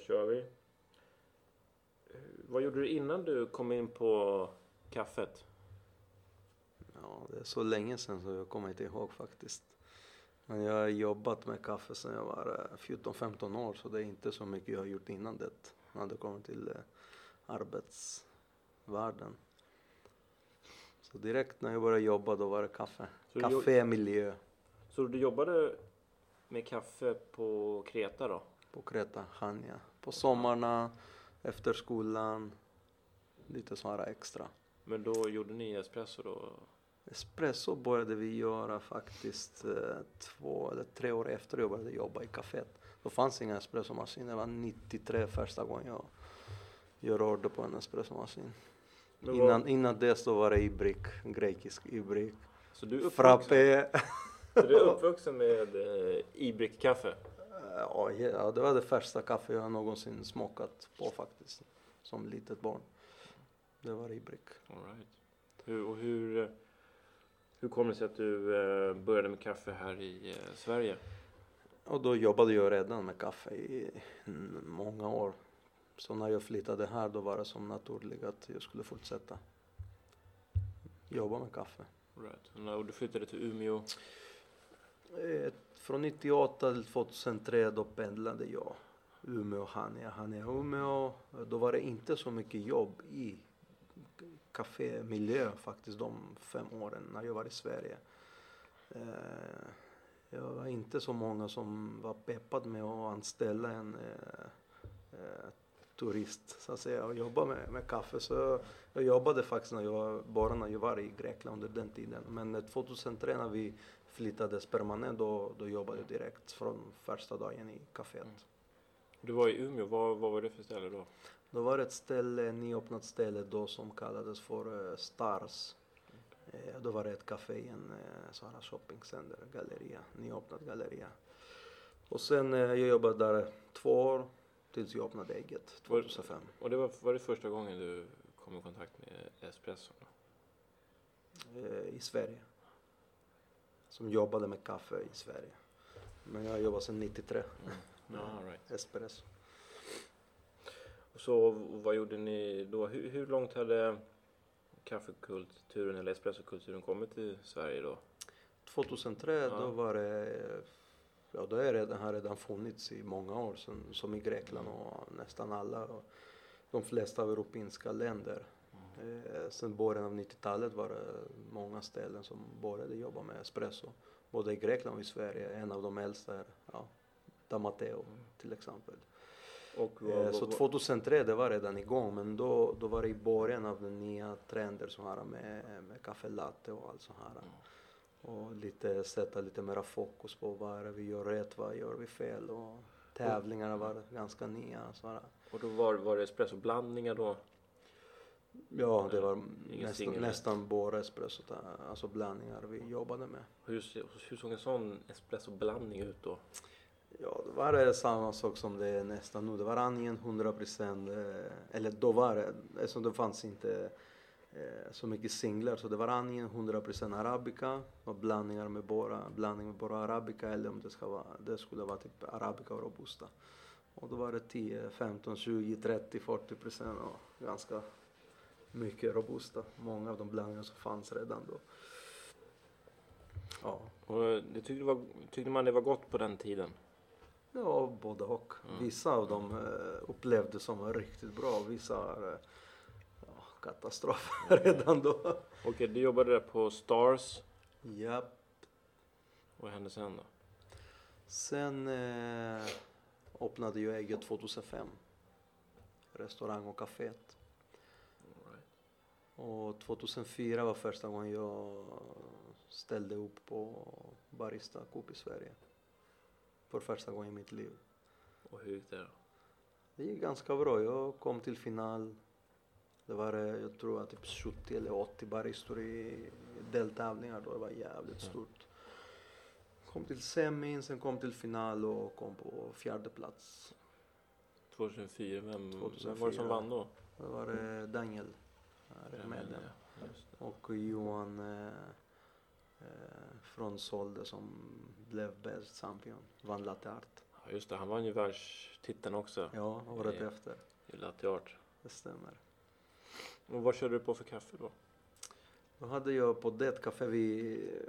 kör 0.00 0.26
vi. 0.26 0.38
Eh, 2.10 2.20
Vad 2.48 2.62
gjorde 2.62 2.80
du 2.80 2.88
innan 2.88 3.24
du 3.24 3.46
kom 3.46 3.72
in 3.72 3.88
på 3.88 4.48
kaffet? 4.90 5.44
Ja, 7.02 7.26
det 7.30 7.36
är 7.38 7.44
så 7.44 7.62
länge 7.62 7.98
sedan 7.98 8.22
så 8.22 8.30
jag 8.32 8.48
kommer 8.48 8.68
inte 8.68 8.84
ihåg 8.84 9.12
faktiskt. 9.12 9.62
Men 10.46 10.60
jag 10.62 10.72
har 10.72 10.88
jobbat 10.88 11.46
med 11.46 11.62
kaffe 11.64 11.94
sedan 11.94 12.12
jag 12.14 12.24
var 12.24 12.68
eh, 12.72 12.76
14-15 12.76 13.58
år 13.58 13.74
så 13.74 13.88
det 13.88 13.98
är 13.98 14.02
inte 14.04 14.32
så 14.32 14.46
mycket 14.46 14.68
jag 14.68 14.78
har 14.78 14.86
gjort 14.86 15.08
innan 15.08 15.36
det. 15.36 15.50
När 15.92 16.06
det 16.06 16.16
kommer 16.16 16.40
till 16.40 16.68
eh, 16.68 16.74
arbetsvärlden. 17.46 19.36
Så 21.00 21.18
direkt 21.18 21.60
när 21.60 21.72
jag 21.72 21.82
började 21.82 22.02
jobba 22.02 22.36
då 22.36 22.48
var 22.48 22.62
det 22.62 22.68
kaffe. 22.68 23.06
Så 23.32 23.40
Cafémiljö 23.40 24.32
så 24.90 25.06
du 25.06 25.18
jobbade 25.18 25.76
med 26.48 26.66
kaffe 26.66 27.14
på 27.14 27.82
Kreta 27.86 28.28
då? 28.28 28.42
på 28.72 28.82
Kreta, 28.82 29.24
Hanja. 29.30 29.80
På 30.00 30.12
sommarna, 30.12 30.90
efter 31.42 31.72
skolan, 31.72 32.52
lite 33.46 33.76
sådana 33.76 34.04
extra. 34.04 34.46
Men 34.84 35.02
då 35.02 35.28
gjorde 35.28 35.52
ni 35.54 35.74
espresso 35.74 36.22
då? 36.22 36.50
Espresso 37.10 37.74
började 37.74 38.14
vi 38.14 38.36
göra 38.36 38.80
faktiskt 38.80 39.64
eh, 39.64 39.72
två 40.18 40.70
eller 40.70 40.84
tre 40.94 41.12
år 41.12 41.30
efter 41.30 41.58
jag 41.58 41.70
började 41.70 41.90
jobba 41.90 42.22
i 42.22 42.26
kaféet. 42.26 42.78
Då 43.02 43.10
fanns 43.10 43.42
inga 43.42 43.56
espressomaskiner. 43.56 44.28
Det 44.30 44.36
var 44.36 44.46
93 44.46 45.26
första 45.26 45.64
gången 45.64 45.86
jag 45.86 46.04
gör 47.00 47.22
order 47.22 47.48
på 47.48 47.62
en 47.62 47.74
espressomaskin. 47.74 48.52
Vad- 49.20 49.34
Innan, 49.34 49.68
innan 49.68 49.98
dess 49.98 50.24
då 50.24 50.34
var 50.34 50.50
det 50.50 50.62
Ibrik, 50.62 50.96
grekisk 51.24 51.82
Ibrik. 51.86 52.34
Så 52.72 52.86
du 52.86 52.96
är 52.96 52.98
uppvuxen, 53.00 53.16
Frappé. 53.24 53.86
så 54.54 54.60
du 54.66 54.76
är 54.76 54.80
uppvuxen 54.88 55.36
med 55.36 55.76
eh, 55.76 56.18
Ibrick-kaffe? 56.34 57.14
Ja, 57.76 58.12
ja, 58.12 58.52
det 58.52 58.60
var 58.60 58.74
det 58.74 58.82
första 58.82 59.22
kaffe 59.22 59.52
jag 59.52 59.72
någonsin 59.72 60.24
smakat 60.24 60.88
på 60.98 61.10
faktiskt. 61.10 61.62
Som 62.02 62.28
litet 62.28 62.60
barn. 62.60 62.80
Det 63.82 63.92
var 63.92 64.12
Ibrik. 64.12 64.48
All 64.68 64.76
right. 64.76 65.08
hur, 65.64 65.84
och 65.84 65.96
hur, 65.96 66.42
eh, 66.42 66.48
hur 67.60 67.68
kom 67.68 67.88
det 67.88 67.94
sig 67.94 68.04
att 68.04 68.16
du 68.16 68.56
eh, 68.56 68.94
började 68.94 69.28
med 69.28 69.40
kaffe 69.40 69.72
här 69.72 70.00
i 70.00 70.30
eh, 70.30 70.54
Sverige? 70.54 70.96
Och 71.84 72.00
då 72.00 72.16
jobbade 72.16 72.52
jag 72.52 72.72
redan 72.72 73.04
med 73.04 73.18
kaffe 73.18 73.54
i 73.54 73.90
många 74.66 75.08
år. 75.08 75.32
Så 75.96 76.14
när 76.14 76.28
jag 76.28 76.42
flyttade 76.42 76.86
här 76.86 77.08
då 77.08 77.20
var 77.20 77.38
det 77.38 77.44
som 77.44 77.68
naturligt 77.68 78.24
att 78.24 78.48
jag 78.52 78.62
skulle 78.62 78.84
fortsätta 78.84 79.38
jobba 81.08 81.38
med 81.38 81.52
kaffe. 81.52 81.84
Right. 82.16 82.76
Och 82.76 82.84
du 82.86 82.92
flyttade 82.92 83.26
till 83.26 83.42
Umeå? 83.42 83.82
Eh, 85.18 85.52
från 85.74 86.02
98 86.02 86.72
till 86.72 86.84
2003 86.84 87.70
då 87.70 87.84
pendlade 87.84 88.44
jag 88.44 88.74
Umeå, 89.22 89.64
Hania, 89.64 90.10
Hania, 90.10 90.44
Umeå. 90.44 91.12
Då 91.46 91.58
var 91.58 91.72
det 91.72 91.80
inte 91.80 92.16
så 92.16 92.30
mycket 92.30 92.60
jobb 92.60 93.02
i 93.10 93.38
kafémiljö 94.52 95.52
faktiskt 95.56 95.98
de 95.98 96.36
fem 96.40 96.66
åren 96.72 97.02
när 97.12 97.22
jag 97.22 97.34
var 97.34 97.44
i 97.44 97.50
Sverige. 97.50 97.96
Eh, 98.88 99.00
jag 100.30 100.40
var 100.40 100.66
inte 100.66 101.00
så 101.00 101.12
många 101.12 101.48
som 101.48 102.00
var 102.02 102.14
peppad 102.14 102.66
med 102.66 102.82
att 102.82 103.12
anställa 103.12 103.70
en 103.70 103.94
eh, 103.94 104.46
turist 106.00 106.62
så 106.62 106.72
att 106.72 106.80
säga 106.80 107.04
och 107.04 107.14
jobba 107.14 107.44
med, 107.44 107.72
med 107.72 107.86
kaffe. 107.86 108.20
Så 108.20 108.60
jag, 108.92 109.04
jobbade 109.04 109.42
faktiskt 109.42 109.72
när 109.72 109.82
jag, 109.82 110.24
bara 110.24 110.54
när 110.54 110.68
jag 110.68 110.78
var 110.78 110.98
i 110.98 111.12
Grekland 111.16 111.64
under 111.64 111.80
den 111.80 111.90
tiden. 111.90 112.22
Men 112.28 112.62
2003 112.62 113.36
när 113.36 113.48
vi 113.48 113.74
flyttades 114.12 114.66
permanent 114.66 115.18
då, 115.18 115.52
då 115.58 115.68
jobbade 115.68 115.98
jag 115.98 116.08
direkt 116.08 116.52
från 116.52 116.92
första 117.02 117.36
dagen 117.36 117.70
i 117.70 117.78
kaféet. 117.92 118.46
Du 119.20 119.32
var 119.32 119.48
i 119.48 119.56
Umeå, 119.56 119.86
vad, 119.86 120.16
vad 120.16 120.32
var 120.32 120.42
det 120.42 120.50
för 120.50 120.62
ställe 120.62 120.88
då? 120.88 121.06
Då 121.50 121.62
var 121.62 121.76
det 121.76 121.82
ett 121.82 121.92
ställe, 121.92 122.52
nyöppnat 122.52 123.04
ställe 123.04 123.42
då 123.42 123.66
som 123.66 123.90
kallades 123.90 124.40
för 124.40 124.90
eh, 124.90 124.96
Stars. 124.96 125.74
Eh, 126.52 126.80
då 126.82 126.90
var 126.90 127.04
det 127.04 127.10
ett 127.12 127.26
café 127.26 127.54
i 127.54 127.68
en 127.68 127.90
eh, 127.90 128.32
sån 128.32 128.48
här 128.54 128.60
shoppingcenter, 128.60 129.38
galleria, 129.52 130.00
nyöppnat 130.16 130.60
galleria. 130.60 131.08
Och 132.08 132.20
sen 132.20 132.54
eh, 132.54 132.60
jag 132.60 132.78
jobbade 132.78 133.18
där 133.26 133.52
två 133.72 134.02
år 134.02 134.28
tills 134.72 134.94
jag 134.94 135.04
öppnade 135.04 135.34
eget 135.34 135.82
Var- 135.86 136.02
2005. 136.02 136.40
Och 136.58 136.70
det 136.70 136.76
var, 136.76 136.90
var 137.00 137.12
det 137.12 137.18
första 137.18 137.48
gången 137.48 137.78
du 137.78 138.06
kom 138.44 138.56
i 138.56 138.62
kontakt 138.62 138.98
med 138.98 139.48
espresso? 139.50 139.92
Eh, 141.56 141.94
i 141.94 142.00
Sverige. 142.00 142.38
Som 143.90 144.10
jobbade 144.10 144.46
med 144.46 144.64
kaffe 144.64 145.00
i 145.00 145.08
Sverige. 145.12 145.50
Men 146.24 146.44
jag 146.44 146.62
jobbar 146.62 146.80
sedan 146.80 147.00
93, 147.00 147.42
Ja, 148.12 148.18
all 148.18 148.44
right. 148.44 148.70
espresso. 148.70 149.22
Och 151.14 151.20
så 151.20 151.50
vad 151.70 151.94
gjorde 151.94 152.16
ni 152.18 152.64
då? 152.64 152.86
Hur, 152.86 153.08
hur 153.10 153.26
långt 153.26 153.54
hade 153.54 153.96
kaffekulturen 154.84 155.96
eller 155.96 156.12
espressokulturen 156.12 156.82
kommit 156.82 157.14
till 157.14 157.38
Sverige 157.42 157.80
då? 157.80 157.98
2003 158.74 159.32
Ja. 159.34 159.48
då 159.48 159.66
var 159.70 159.94
det, 159.94 160.36
ja 161.32 161.46
då 161.46 161.56
är 161.56 161.72
det, 161.72 161.86
den 161.86 161.98
har 161.98 162.12
redan 162.12 162.36
funnits 162.36 162.92
i 162.92 163.02
många 163.02 163.40
år 163.40 163.54
som, 163.56 163.82
som 163.94 164.14
i 164.14 164.20
Grekland 164.20 164.68
och 164.68 165.12
nästan 165.16 165.52
alla, 165.52 165.84
och 165.84 166.04
de 166.70 166.82
flesta 166.82 167.22
europeiska 167.22 167.92
länder. 167.92 168.42
Eh, 169.00 169.50
sen 169.50 169.76
början 169.76 170.04
av 170.04 170.14
90-talet 170.14 170.72
var 170.74 170.88
det 170.88 171.04
många 171.50 171.82
ställen 171.82 172.24
som 172.24 172.38
började 172.62 172.94
jobba 172.94 173.22
med 173.22 173.40
espresso. 173.40 173.92
Både 174.30 174.52
i 174.52 174.56
Grekland 174.56 174.94
och 174.94 175.00
i 175.00 175.04
Sverige. 175.04 175.48
En 175.48 175.72
av 175.72 175.82
de 175.82 175.98
äldsta 175.98 176.38
är 176.38 176.44
ja, 176.72 176.88
Damateo 177.48 178.04
till 178.36 178.52
exempel. 178.52 178.94
Och 179.76 180.02
vad, 180.02 180.26
Eh, 180.26 180.32
Så 180.32 180.46
vad, 180.46 180.54
2003 180.56 181.24
det 181.24 181.34
var 181.34 181.50
redan 181.50 181.78
igång 181.78 182.14
men 182.14 182.36
då, 182.36 182.74
då 182.80 182.88
var 182.88 183.02
det 183.02 183.08
i 183.08 183.14
början 183.14 183.66
av 183.66 183.82
den 183.82 183.98
nya 183.98 184.36
trender 184.46 184.86
som 184.88 185.06
här 185.06 185.24
med, 185.24 185.84
med 185.84 186.02
kaffe 186.02 186.28
latte 186.28 186.72
och 186.72 186.90
allt 186.90 187.02
så 187.02 187.12
här. 187.12 187.42
Och 188.22 188.56
lite, 188.56 189.04
sätta 189.04 189.40
lite 189.40 189.62
mera 189.62 189.82
fokus 189.82 190.34
på 190.34 190.50
vad 190.50 190.78
är 190.78 190.84
det 190.84 190.92
vi 190.92 191.02
gör 191.02 191.24
rätt, 191.24 191.58
vad 191.58 191.76
gör 191.76 191.94
vi 191.94 192.06
fel 192.06 192.50
och 192.50 192.84
tävlingarna 193.14 193.76
var 193.76 194.02
ganska 194.10 194.46
nya. 194.46 194.92
Så 194.92 195.08
här. 195.08 195.20
och 195.50 195.60
då 195.60 195.68
var, 195.68 195.94
var 195.94 196.16
det 196.16 196.22
espressoblandningar 196.22 197.14
då? 197.14 197.36
Ja, 198.68 199.08
det 199.10 199.20
var 199.20 199.42
nästan, 199.80 200.14
nästan 200.14 200.68
bara 200.68 201.00
espresso, 201.00 201.42
alltså 201.88 202.08
blandningar 202.08 202.62
vi 202.68 202.88
jobbade 202.88 203.26
med. 203.26 203.44
Hur, 203.64 203.84
hur 204.28 204.36
såg 204.36 204.52
en 204.52 204.58
sån 204.58 204.98
espressoblandning 205.08 206.00
ut 206.00 206.22
då? 206.22 206.38
Ja, 207.18 207.42
då 207.46 207.52
var 207.52 207.72
det 207.72 207.94
samma 207.94 208.32
sak 208.32 208.56
som 208.56 208.78
det 208.78 208.88
är 208.88 209.04
nästan 209.04 209.46
nu. 209.46 209.56
Det 209.56 209.64
var 209.64 209.76
antingen 209.76 210.16
100 210.16 210.52
procent, 210.52 211.08
eller 211.70 211.90
då 211.90 212.12
var 212.12 212.34
det, 212.34 212.54
eftersom 212.80 213.02
det 213.02 213.12
fanns 213.12 213.44
inte 213.44 213.90
eh, 214.52 214.92
så 214.92 215.06
mycket 215.06 215.32
singlar, 215.32 215.76
så 215.76 215.88
det 215.88 215.96
var 215.96 216.08
antingen 216.08 216.46
100 216.46 216.80
procent 216.80 217.14
arabica 217.14 217.82
och 218.04 218.14
blandningar 218.14 218.68
med 218.68 218.84
bara, 218.84 219.30
blandning 219.30 219.66
med 219.66 219.76
bara 219.76 219.96
arabica 219.96 220.48
eller 220.48 220.70
om 220.70 220.82
det, 220.82 220.90
ska 220.90 221.08
vara, 221.08 221.26
det 221.38 221.58
skulle 221.58 221.82
vara 221.82 221.98
typ 221.98 222.24
arabica 222.28 222.74
och 222.74 222.82
robusta. 222.82 223.26
Och 223.94 224.08
då 224.08 224.16
var 224.16 224.32
det 224.32 224.40
10, 224.40 224.90
15, 224.90 225.36
20, 225.36 225.76
30, 225.76 226.20
40 226.20 226.54
procent 226.54 226.98
och 227.00 227.44
ganska 227.44 227.82
mycket 228.72 229.14
robusta. 229.14 229.62
Många 229.76 230.10
av 230.10 230.18
de 230.18 230.28
blandningar 230.28 230.62
som 230.62 230.76
fanns 230.76 231.12
redan 231.12 231.42
då. 231.48 231.58
Ja. 233.62 233.80
Och 234.06 234.42
det 234.42 234.60
tyckte, 234.60 234.84
var, 234.84 235.04
tyckte 235.30 235.50
man 235.50 235.64
det 235.64 235.72
var 235.72 235.80
gott 235.80 236.10
på 236.10 236.18
den 236.18 236.36
tiden? 236.36 236.70
Ja, 237.52 237.92
både 238.02 238.24
och. 238.24 238.54
Mm. 238.68 238.84
Vissa 238.84 239.10
av 239.10 239.28
dem 239.28 239.50
eh, 239.50 240.10
upplevde 240.10 240.60
som 240.60 240.78
var 240.78 240.94
riktigt 240.94 241.34
bra, 241.34 241.60
vissa 241.68 241.94
eh, 241.94 242.38
ja, 243.20 243.42
katastrof 243.62 244.30
redan 244.48 245.00
då. 245.00 245.40
Okej, 245.64 245.88
du 245.88 246.00
jobbade 246.00 246.32
där 246.32 246.40
på 246.40 246.70
Stars. 246.70 247.42
Japp. 247.82 248.36
Vad 249.56 249.72
hände 249.72 249.90
sen 249.90 250.16
då? 250.16 250.22
Sen 251.26 251.88
eh, 251.88 252.66
öppnade 253.40 253.80
jag 253.80 253.98
eget 253.98 254.22
2005. 254.22 254.86
Restaurang 256.12 256.66
och 256.66 256.78
kaféet. 256.78 257.39
Och 259.40 259.78
2004 259.80 260.64
var 260.64 260.74
första 260.74 261.08
gången 261.08 261.32
jag 261.32 261.84
ställde 262.68 263.14
upp 263.14 263.46
på 263.46 263.84
Barista 264.30 264.80
Cup 264.92 265.10
i 265.10 265.14
Sverige. 265.14 265.52
För 266.68 266.80
första 266.80 267.12
gången 267.12 267.28
i 267.32 267.36
mitt 267.36 267.52
liv. 267.52 267.70
Och 268.50 268.60
hur 268.60 268.74
gick 268.74 268.90
det 268.90 268.98
då? 268.98 269.06
Det 269.96 270.04
gick 270.04 270.20
ganska 270.20 270.56
bra. 270.56 270.82
Jag 270.82 271.18
kom 271.18 271.40
till 271.40 271.56
final. 271.56 272.14
Det 273.06 273.14
var, 273.14 273.32
eh, 273.32 273.60
jag 273.62 273.78
tror 273.78 274.02
att 274.02 274.10
typ 274.10 274.26
70 274.26 274.76
eller 274.76 274.92
80 274.92 275.26
baristor 275.26 275.80
i 275.80 276.30
deltävlingar 276.72 277.40
då. 277.40 277.52
Det 277.52 277.58
var 277.58 277.70
jävligt 277.70 278.22
Ja. 278.22 278.28
stort. 278.30 278.66
Kom 279.86 280.04
till 280.04 280.22
semin, 280.22 280.82
sen 280.82 280.98
kom 281.00 281.18
till 281.18 281.32
final 281.32 281.84
och 281.84 282.16
kom 282.16 282.34
på 282.34 282.72
fjärde 282.74 283.08
plats. 283.08 283.74
2004, 284.76 285.40
vem, 285.40 285.50
vem 285.52 285.80
var 285.80 285.90
det 285.90 285.96
2004. 285.96 286.32
som 286.32 286.48
vann 286.48 286.68
då? 286.70 286.86
Det 287.16 287.26
var 287.26 287.48
eh, 287.80 287.88
Daniel, 287.88 288.26
det. 289.10 289.70
Och 290.38 290.76
Johan 290.76 291.38
eh, 291.40 291.66
eh, 292.80 292.86
från 293.42 293.78
Solde 293.78 294.24
som 294.24 294.50
blev 295.10 295.40
bäst 295.42 295.80
champion. 295.80 296.18
Vann 296.42 296.62
latte 296.62 296.92
art. 296.92 297.24
Ja, 297.46 297.52
just 297.52 297.68
det, 297.68 297.76
han 297.76 297.88
vann 297.88 298.04
ju 298.04 298.12
världstiteln 298.12 299.14
också 299.14 299.50
Ja, 299.54 299.82
året 299.88 300.20
Eh. 300.20 300.26
efter. 300.26 300.56
i 300.86 300.96
latte 300.96 301.28
art. 301.28 301.56
Det 301.82 301.88
stämmer. 301.88 302.32
Och 303.46 303.62
vad 303.62 303.74
körde 303.74 303.94
du 303.94 303.98
på 304.04 304.14
för 304.14 304.24
kaffe 304.24 304.56
då? 304.60 304.70
Då 305.78 305.86
hade 305.86 306.12
jag 306.12 306.40
på 306.40 306.50
det 306.50 306.82
café 306.82 307.06
vi 307.06 307.80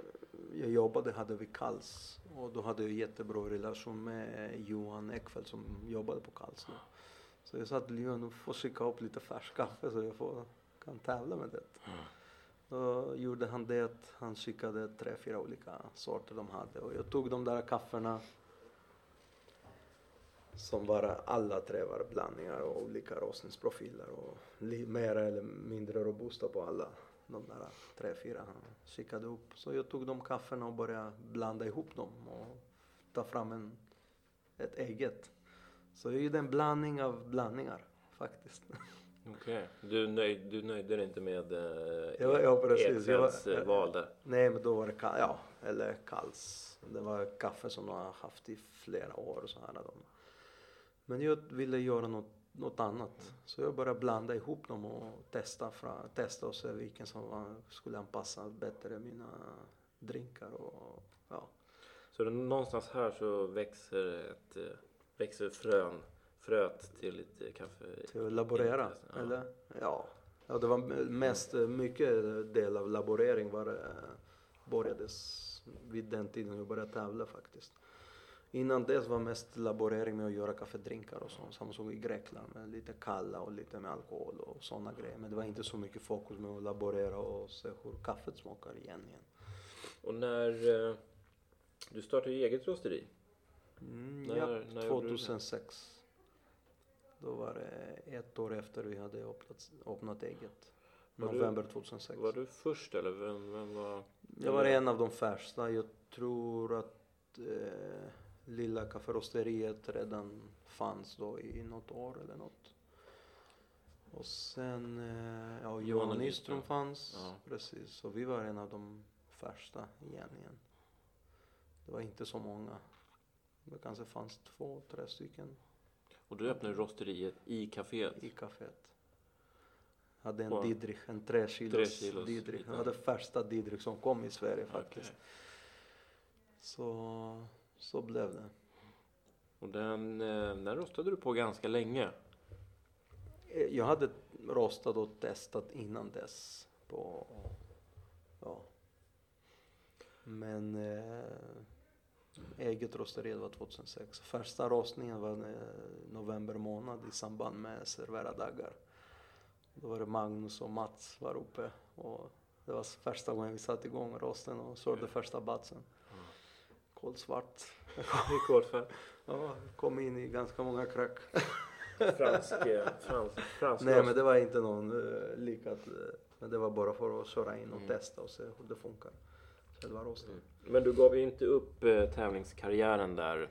jag 0.54 0.70
jobbade 0.70 1.12
hade 1.12 1.36
vi 1.36 1.46
Kals 1.46 2.18
och 2.34 2.52
då 2.52 2.62
hade 2.62 2.82
jag 2.82 2.92
jättebra 2.92 3.50
relation 3.50 4.04
med 4.04 4.60
Johan 4.68 5.10
Ekfeldt 5.10 5.48
som 5.48 5.64
jobbade 5.86 6.20
på 6.20 6.30
Kals 6.30 6.64
då. 6.64 6.72
Så 7.44 7.58
jag 7.58 7.68
sa 7.68 7.80
till 7.80 7.98
Johan, 7.98 8.20
du 8.20 8.30
får 8.30 8.52
skicka 8.52 8.84
upp 8.84 9.00
lite 9.00 9.20
färskt 9.20 9.56
kaffe 9.56 9.90
så 9.90 10.02
jag 10.02 10.14
får, 10.14 10.44
kan 10.84 10.98
tävla 10.98 11.36
med 11.36 11.48
det. 11.48 11.62
Då 12.68 13.14
gjorde 13.16 13.46
han 13.46 13.66
det. 13.66 14.10
Han 14.14 14.34
skickade 14.34 14.88
tre, 14.88 15.16
fyra 15.16 15.38
olika 15.38 15.72
sorter 15.94 16.34
de 16.34 16.48
hade 16.48 16.80
och 16.80 16.94
jag 16.94 17.10
tog 17.10 17.30
de 17.30 17.44
där 17.44 17.62
kafferna 17.62 18.20
som 20.56 20.86
var 20.86 21.20
alla 21.24 21.60
tre 21.60 21.84
var 21.84 22.06
blandningar 22.12 22.60
och 22.60 22.82
olika 22.82 23.14
rostningsprofiler 23.14 24.08
och 24.08 24.38
mer 24.88 25.16
eller 25.16 25.42
mindre 25.42 26.04
robusta 26.04 26.48
på 26.48 26.62
alla 26.62 26.88
de 27.26 27.42
där 27.48 27.68
tre, 27.98 28.14
fyra 28.14 28.42
han 28.46 28.56
skickade 28.84 29.26
upp. 29.26 29.54
Så 29.54 29.74
jag 29.74 29.88
tog 29.88 30.06
de 30.06 30.20
kafferna 30.20 30.66
och 30.66 30.72
började 30.72 31.12
blanda 31.32 31.66
ihop 31.66 31.96
dem 31.96 32.28
och 32.28 32.56
ta 33.12 33.24
fram 33.24 33.52
en, 33.52 33.72
ett 34.58 34.74
eget. 34.74 35.30
Så 35.94 36.12
jag 36.12 36.22
gjorde 36.22 36.38
en 36.38 36.50
blandning 36.50 37.02
av 37.02 37.28
blandningar 37.28 37.84
faktiskt. 38.10 38.62
Okej, 39.30 39.68
du, 39.80 40.06
nöj, 40.08 40.34
du 40.50 40.62
nöjde 40.62 40.96
dig 40.96 41.04
inte 41.04 41.20
med 41.20 41.52
eh, 41.52 42.14
Ja, 42.18 42.40
ja, 42.40 42.56
precis. 42.56 42.86
Ekfeldts 43.08 43.46
eh, 43.46 43.64
val 43.66 43.92
där? 43.92 44.08
Nej, 44.22 44.50
men 44.50 44.62
då 44.62 44.74
var 44.74 44.86
det 44.86 44.92
ka- 44.92 45.18
ja, 45.18 45.38
eller 45.62 45.96
kals. 46.06 46.78
Det 46.92 47.00
var 47.00 47.38
kaffe 47.38 47.70
som 47.70 47.86
de 47.86 47.92
har 47.92 48.12
haft 48.12 48.48
i 48.48 48.56
flera 48.56 49.16
år. 49.16 49.42
Så 49.46 49.60
här, 49.60 49.74
de. 49.74 49.92
Men 51.04 51.20
jag 51.20 51.36
ville 51.36 51.78
göra 51.78 52.08
något, 52.08 52.30
något 52.52 52.80
annat. 52.80 53.34
Så 53.44 53.62
jag 53.62 53.74
började 53.74 54.00
blanda 54.00 54.34
ihop 54.34 54.68
dem 54.68 54.84
och 54.84 55.12
testa, 55.30 55.70
fra, 55.70 56.08
testa 56.14 56.46
och 56.46 56.54
se 56.54 56.72
vilken 56.72 57.06
som 57.06 57.28
var, 57.28 57.54
skulle 57.68 57.98
anpassa 57.98 58.48
bättre 58.48 58.98
mina 58.98 59.28
drinkar. 59.98 60.50
Och, 60.50 61.02
ja. 61.28 61.48
Så 62.12 62.24
det, 62.24 62.30
någonstans 62.30 62.90
här 62.90 63.10
så 63.10 63.46
växer, 63.46 64.30
ett, 64.30 64.56
eh, 64.56 64.62
växer 65.16 65.50
frön, 65.50 66.00
fröet 66.42 66.92
till 67.00 67.16
lite 67.16 67.52
kaffe? 67.52 67.84
Till 68.12 68.26
att 68.26 68.32
laborera, 68.32 68.92
Ja. 69.14 69.20
eller? 69.20 69.42
Ja. 69.80 70.06
ja, 70.46 70.58
det 70.58 70.66
var 70.66 70.78
mest 71.04 71.52
mycket 71.52 72.08
del 72.54 72.76
av 72.76 72.90
laborering 72.90 73.50
var 73.50 73.64
det, 73.64 73.94
börjades 74.64 75.48
vid 75.90 76.04
den 76.04 76.28
tiden 76.28 76.56
jag 76.56 76.66
började 76.66 76.92
tävla 76.92 77.26
faktiskt. 77.26 77.72
Innan 78.54 78.84
dess 78.84 79.06
var 79.06 79.18
mest 79.18 79.56
laborering 79.56 80.16
med 80.16 80.26
att 80.26 80.32
göra 80.32 80.52
kaffedrinkar 80.52 81.22
och 81.22 81.30
sånt. 81.30 81.54
Samma 81.54 81.72
sak 81.72 81.92
i 81.92 81.96
Grekland 81.96 82.54
med 82.54 82.68
lite 82.68 82.92
kalla 82.92 83.40
och 83.40 83.52
lite 83.52 83.80
med 83.80 83.90
alkohol 83.90 84.40
och 84.40 84.64
sådana 84.64 84.92
grejer. 84.92 85.18
Men 85.18 85.30
det 85.30 85.36
var 85.36 85.42
inte 85.44 85.64
så 85.64 85.76
mycket 85.76 86.02
fokus 86.02 86.38
med 86.38 86.50
att 86.50 86.62
laborera 86.62 87.16
och 87.16 87.50
se 87.50 87.68
hur 87.82 87.92
kaffet 88.04 88.36
smakar 88.36 88.76
igen. 88.76 89.00
igen. 89.08 89.20
Och 90.02 90.14
när 90.14 90.48
eh, 90.90 90.94
du 91.90 92.02
startade 92.02 92.34
eget 92.34 92.68
rosteri, 92.68 93.04
Mm, 93.80 94.22
När- 94.22 94.36
ja, 94.36 94.46
när 94.46 94.56
gjorde 94.56 95.06
du 95.06 95.12
det? 95.12 95.18
2006. 95.18 96.01
Då 97.22 97.34
var 97.34 97.54
det 97.54 98.16
ett 98.16 98.38
år 98.38 98.58
efter 98.58 98.84
vi 98.84 98.98
hade 98.98 99.24
öppnat, 99.24 99.70
öppnat 99.86 100.22
eget. 100.22 100.72
Var 101.16 101.32
November 101.32 101.62
2006. 101.62 102.18
var 102.18 102.32
du 102.32 102.46
först 102.46 102.94
eller 102.94 103.10
vem, 103.10 103.52
vem 103.52 103.74
var? 103.74 104.04
Jag 104.36 104.52
var 104.52 104.64
en 104.64 104.88
av 104.88 104.98
de 104.98 105.10
första. 105.10 105.70
Jag 105.70 105.84
tror 106.14 106.78
att 106.78 107.38
eh, 107.38 108.10
lilla 108.44 108.86
kafferosteriet 108.86 109.88
redan 109.88 110.42
fanns 110.64 111.16
då 111.16 111.40
i 111.40 111.62
något 111.62 111.90
år 111.90 112.20
eller 112.24 112.36
något. 112.36 112.74
Och 114.10 114.26
sen, 114.26 114.98
eh, 114.98 115.62
ja, 115.62 115.80
Johan 115.80 116.18
Nyström. 116.18 116.62
Fanns. 116.62 117.16
Ja. 117.18 117.34
Precis, 117.44 117.90
så 117.90 118.08
vi 118.08 118.24
var 118.24 118.40
en 118.40 118.58
av 118.58 118.70
de 118.70 119.04
första 119.28 119.88
igen, 120.00 120.30
igen. 120.38 120.58
Det 121.86 121.92
var 121.92 122.00
inte 122.00 122.26
så 122.26 122.38
många. 122.38 122.78
Det 123.64 123.78
kanske 123.78 124.04
fanns 124.04 124.38
två, 124.56 124.82
tre 124.88 125.06
stycken 125.06 125.56
Och 126.32 126.38
du 126.38 126.50
öppnade 126.50 126.74
rosteriet 126.74 127.34
i 127.44 127.66
kaféet? 127.66 128.24
i 128.24 128.30
kaféet. 128.30 128.88
Hade 130.22 130.44
en 130.44 130.50
Wow. 130.50 130.62
Didrich, 130.64 130.98
en 131.08 131.20
tre 131.26 131.48
kilos, 131.48 131.72
Tre 131.72 131.86
kilos 131.86 132.26
liten. 132.28 132.64
Han 132.66 132.76
hade 132.76 132.92
första 132.92 133.42
Didrich 133.42 133.82
som 133.82 133.96
kom 133.96 134.24
i 134.24 134.30
Sverige 134.30 134.66
faktiskt. 134.66 135.12
Okej. 135.12 135.20
Så, 136.60 137.46
så 137.78 138.02
blev 138.02 138.32
det. 138.32 138.44
Och 139.58 139.68
den, 139.68 140.20
eh, 140.20 140.56
den 140.56 140.76
rostade 140.76 141.10
du 141.10 141.16
på 141.16 141.32
ganska 141.32 141.68
länge? 141.68 142.10
Eh, 143.48 143.62
Jag 143.76 143.84
hade 143.84 144.08
rostat 144.48 144.96
och 144.96 145.20
testat 145.20 145.72
innan 145.72 146.10
dess. 146.10 146.68
På, 146.88 147.26
ja. 148.40 148.62
Men 150.24 150.74
eh, 150.74 151.24
eget 152.58 152.96
rosteri 152.96 153.32
var 153.32 153.48
2006. 153.48 154.20
Första 154.20 154.68
rostningen 154.68 155.20
var 155.20 155.30
eh, 155.30 156.12
november 156.12 156.54
månad 156.54 157.00
i 157.08 157.12
samband 157.12 157.56
med 157.56 157.88
serveradagar. 157.88 158.72
Då 159.74 159.88
var 159.88 159.98
det 159.98 160.06
Magnus 160.06 160.60
och 160.60 160.70
Mats 160.70 161.20
var 161.20 161.34
uppe 161.34 161.70
och 161.94 162.30
det 162.64 162.72
var 162.72 162.82
första 162.82 163.32
gången 163.34 163.52
vi 163.52 163.58
satte 163.58 163.88
igång 163.88 164.18
rosten 164.18 164.60
och 164.60 164.78
sålde 164.78 165.06
första 165.06 165.40
batchen. 165.40 165.78
Kolsvart. 166.94 167.62
Kolfärg? 168.46 168.84
Ja, 169.24 169.54
kom 169.76 169.98
in 169.98 170.16
i 170.16 170.28
ganska 170.28 170.62
många 170.62 170.86
krack. 170.86 171.18
Fransk, 172.16 172.52
eh, 172.52 172.88
fransk, 173.00 173.40
fransk 173.40 173.84
Nej 173.84 174.02
men 174.02 174.14
det 174.14 174.22
var 174.22 174.36
inte 174.36 174.60
någon 174.60 174.92
uh, 174.92 175.48
eh, 175.48 175.76
men 176.38 176.50
det 176.50 176.58
var 176.58 176.70
bara 176.70 176.92
för 176.92 177.20
att 177.20 177.26
köra 177.26 177.58
in 177.58 177.70
och 177.72 177.76
Mm. 177.76 177.88
testa 177.88 178.20
och 178.20 178.30
se 178.30 178.42
hur 178.42 178.68
det 178.68 178.76
funkar. 178.76 179.12
Själva 179.82 180.04
rosten. 180.04 180.40
Men 180.64 180.82
du 180.82 180.92
gav 180.92 181.16
ju 181.16 181.22
inte 181.22 181.44
upp 181.46 181.84
eh, 181.84 182.10
tävlingskarriären 182.10 183.16
där. 183.16 183.50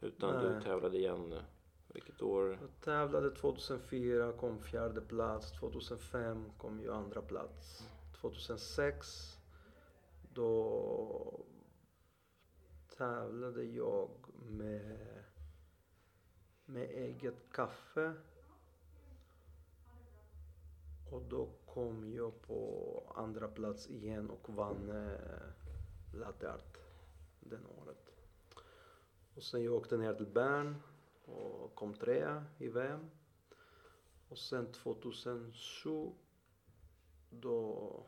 Utan 0.00 0.42
du 0.44 0.50
Nej. 0.50 0.62
tävlade 0.62 0.98
igen. 0.98 1.32
eh, 1.32 1.38
Vilket 1.88 2.22
år? 2.22 2.58
Jag 2.60 2.80
tävlade 2.84 3.30
2004, 3.30 4.32
kom 4.32 4.58
fjärde 4.62 5.00
plats. 5.00 5.52
2005 5.52 6.50
kom 6.58 6.80
ju 6.80 6.92
andra 6.92 7.22
plats. 7.22 7.82
2006 8.20 9.36
då 10.34 11.40
tävlade 12.96 13.64
jag 13.64 14.10
med, 14.50 14.98
med 16.64 16.90
eget 16.90 17.52
kaffe. 17.52 18.12
Och 21.10 21.22
då 21.22 21.48
kom 21.66 22.12
jag 22.14 22.42
på 22.42 23.02
andra 23.16 23.48
plats 23.48 23.90
igen 23.90 24.30
och 24.30 24.54
vann 24.54 24.90
eh, 24.90 26.18
latte 26.18 26.52
art 26.52 26.78
den 27.40 27.66
året. 27.66 28.10
Och 29.34 29.42
sen 29.42 29.64
jag 29.64 29.74
åkte 29.74 29.96
ner 29.96 30.14
till 30.14 30.26
Bern 30.26 30.74
och 31.24 31.74
kom 31.74 31.94
trea 31.94 32.44
i 32.58 32.68
VM. 32.68 33.10
Och 34.28 34.38
sen 34.38 34.72
2007 34.72 36.10
då, 37.30 38.06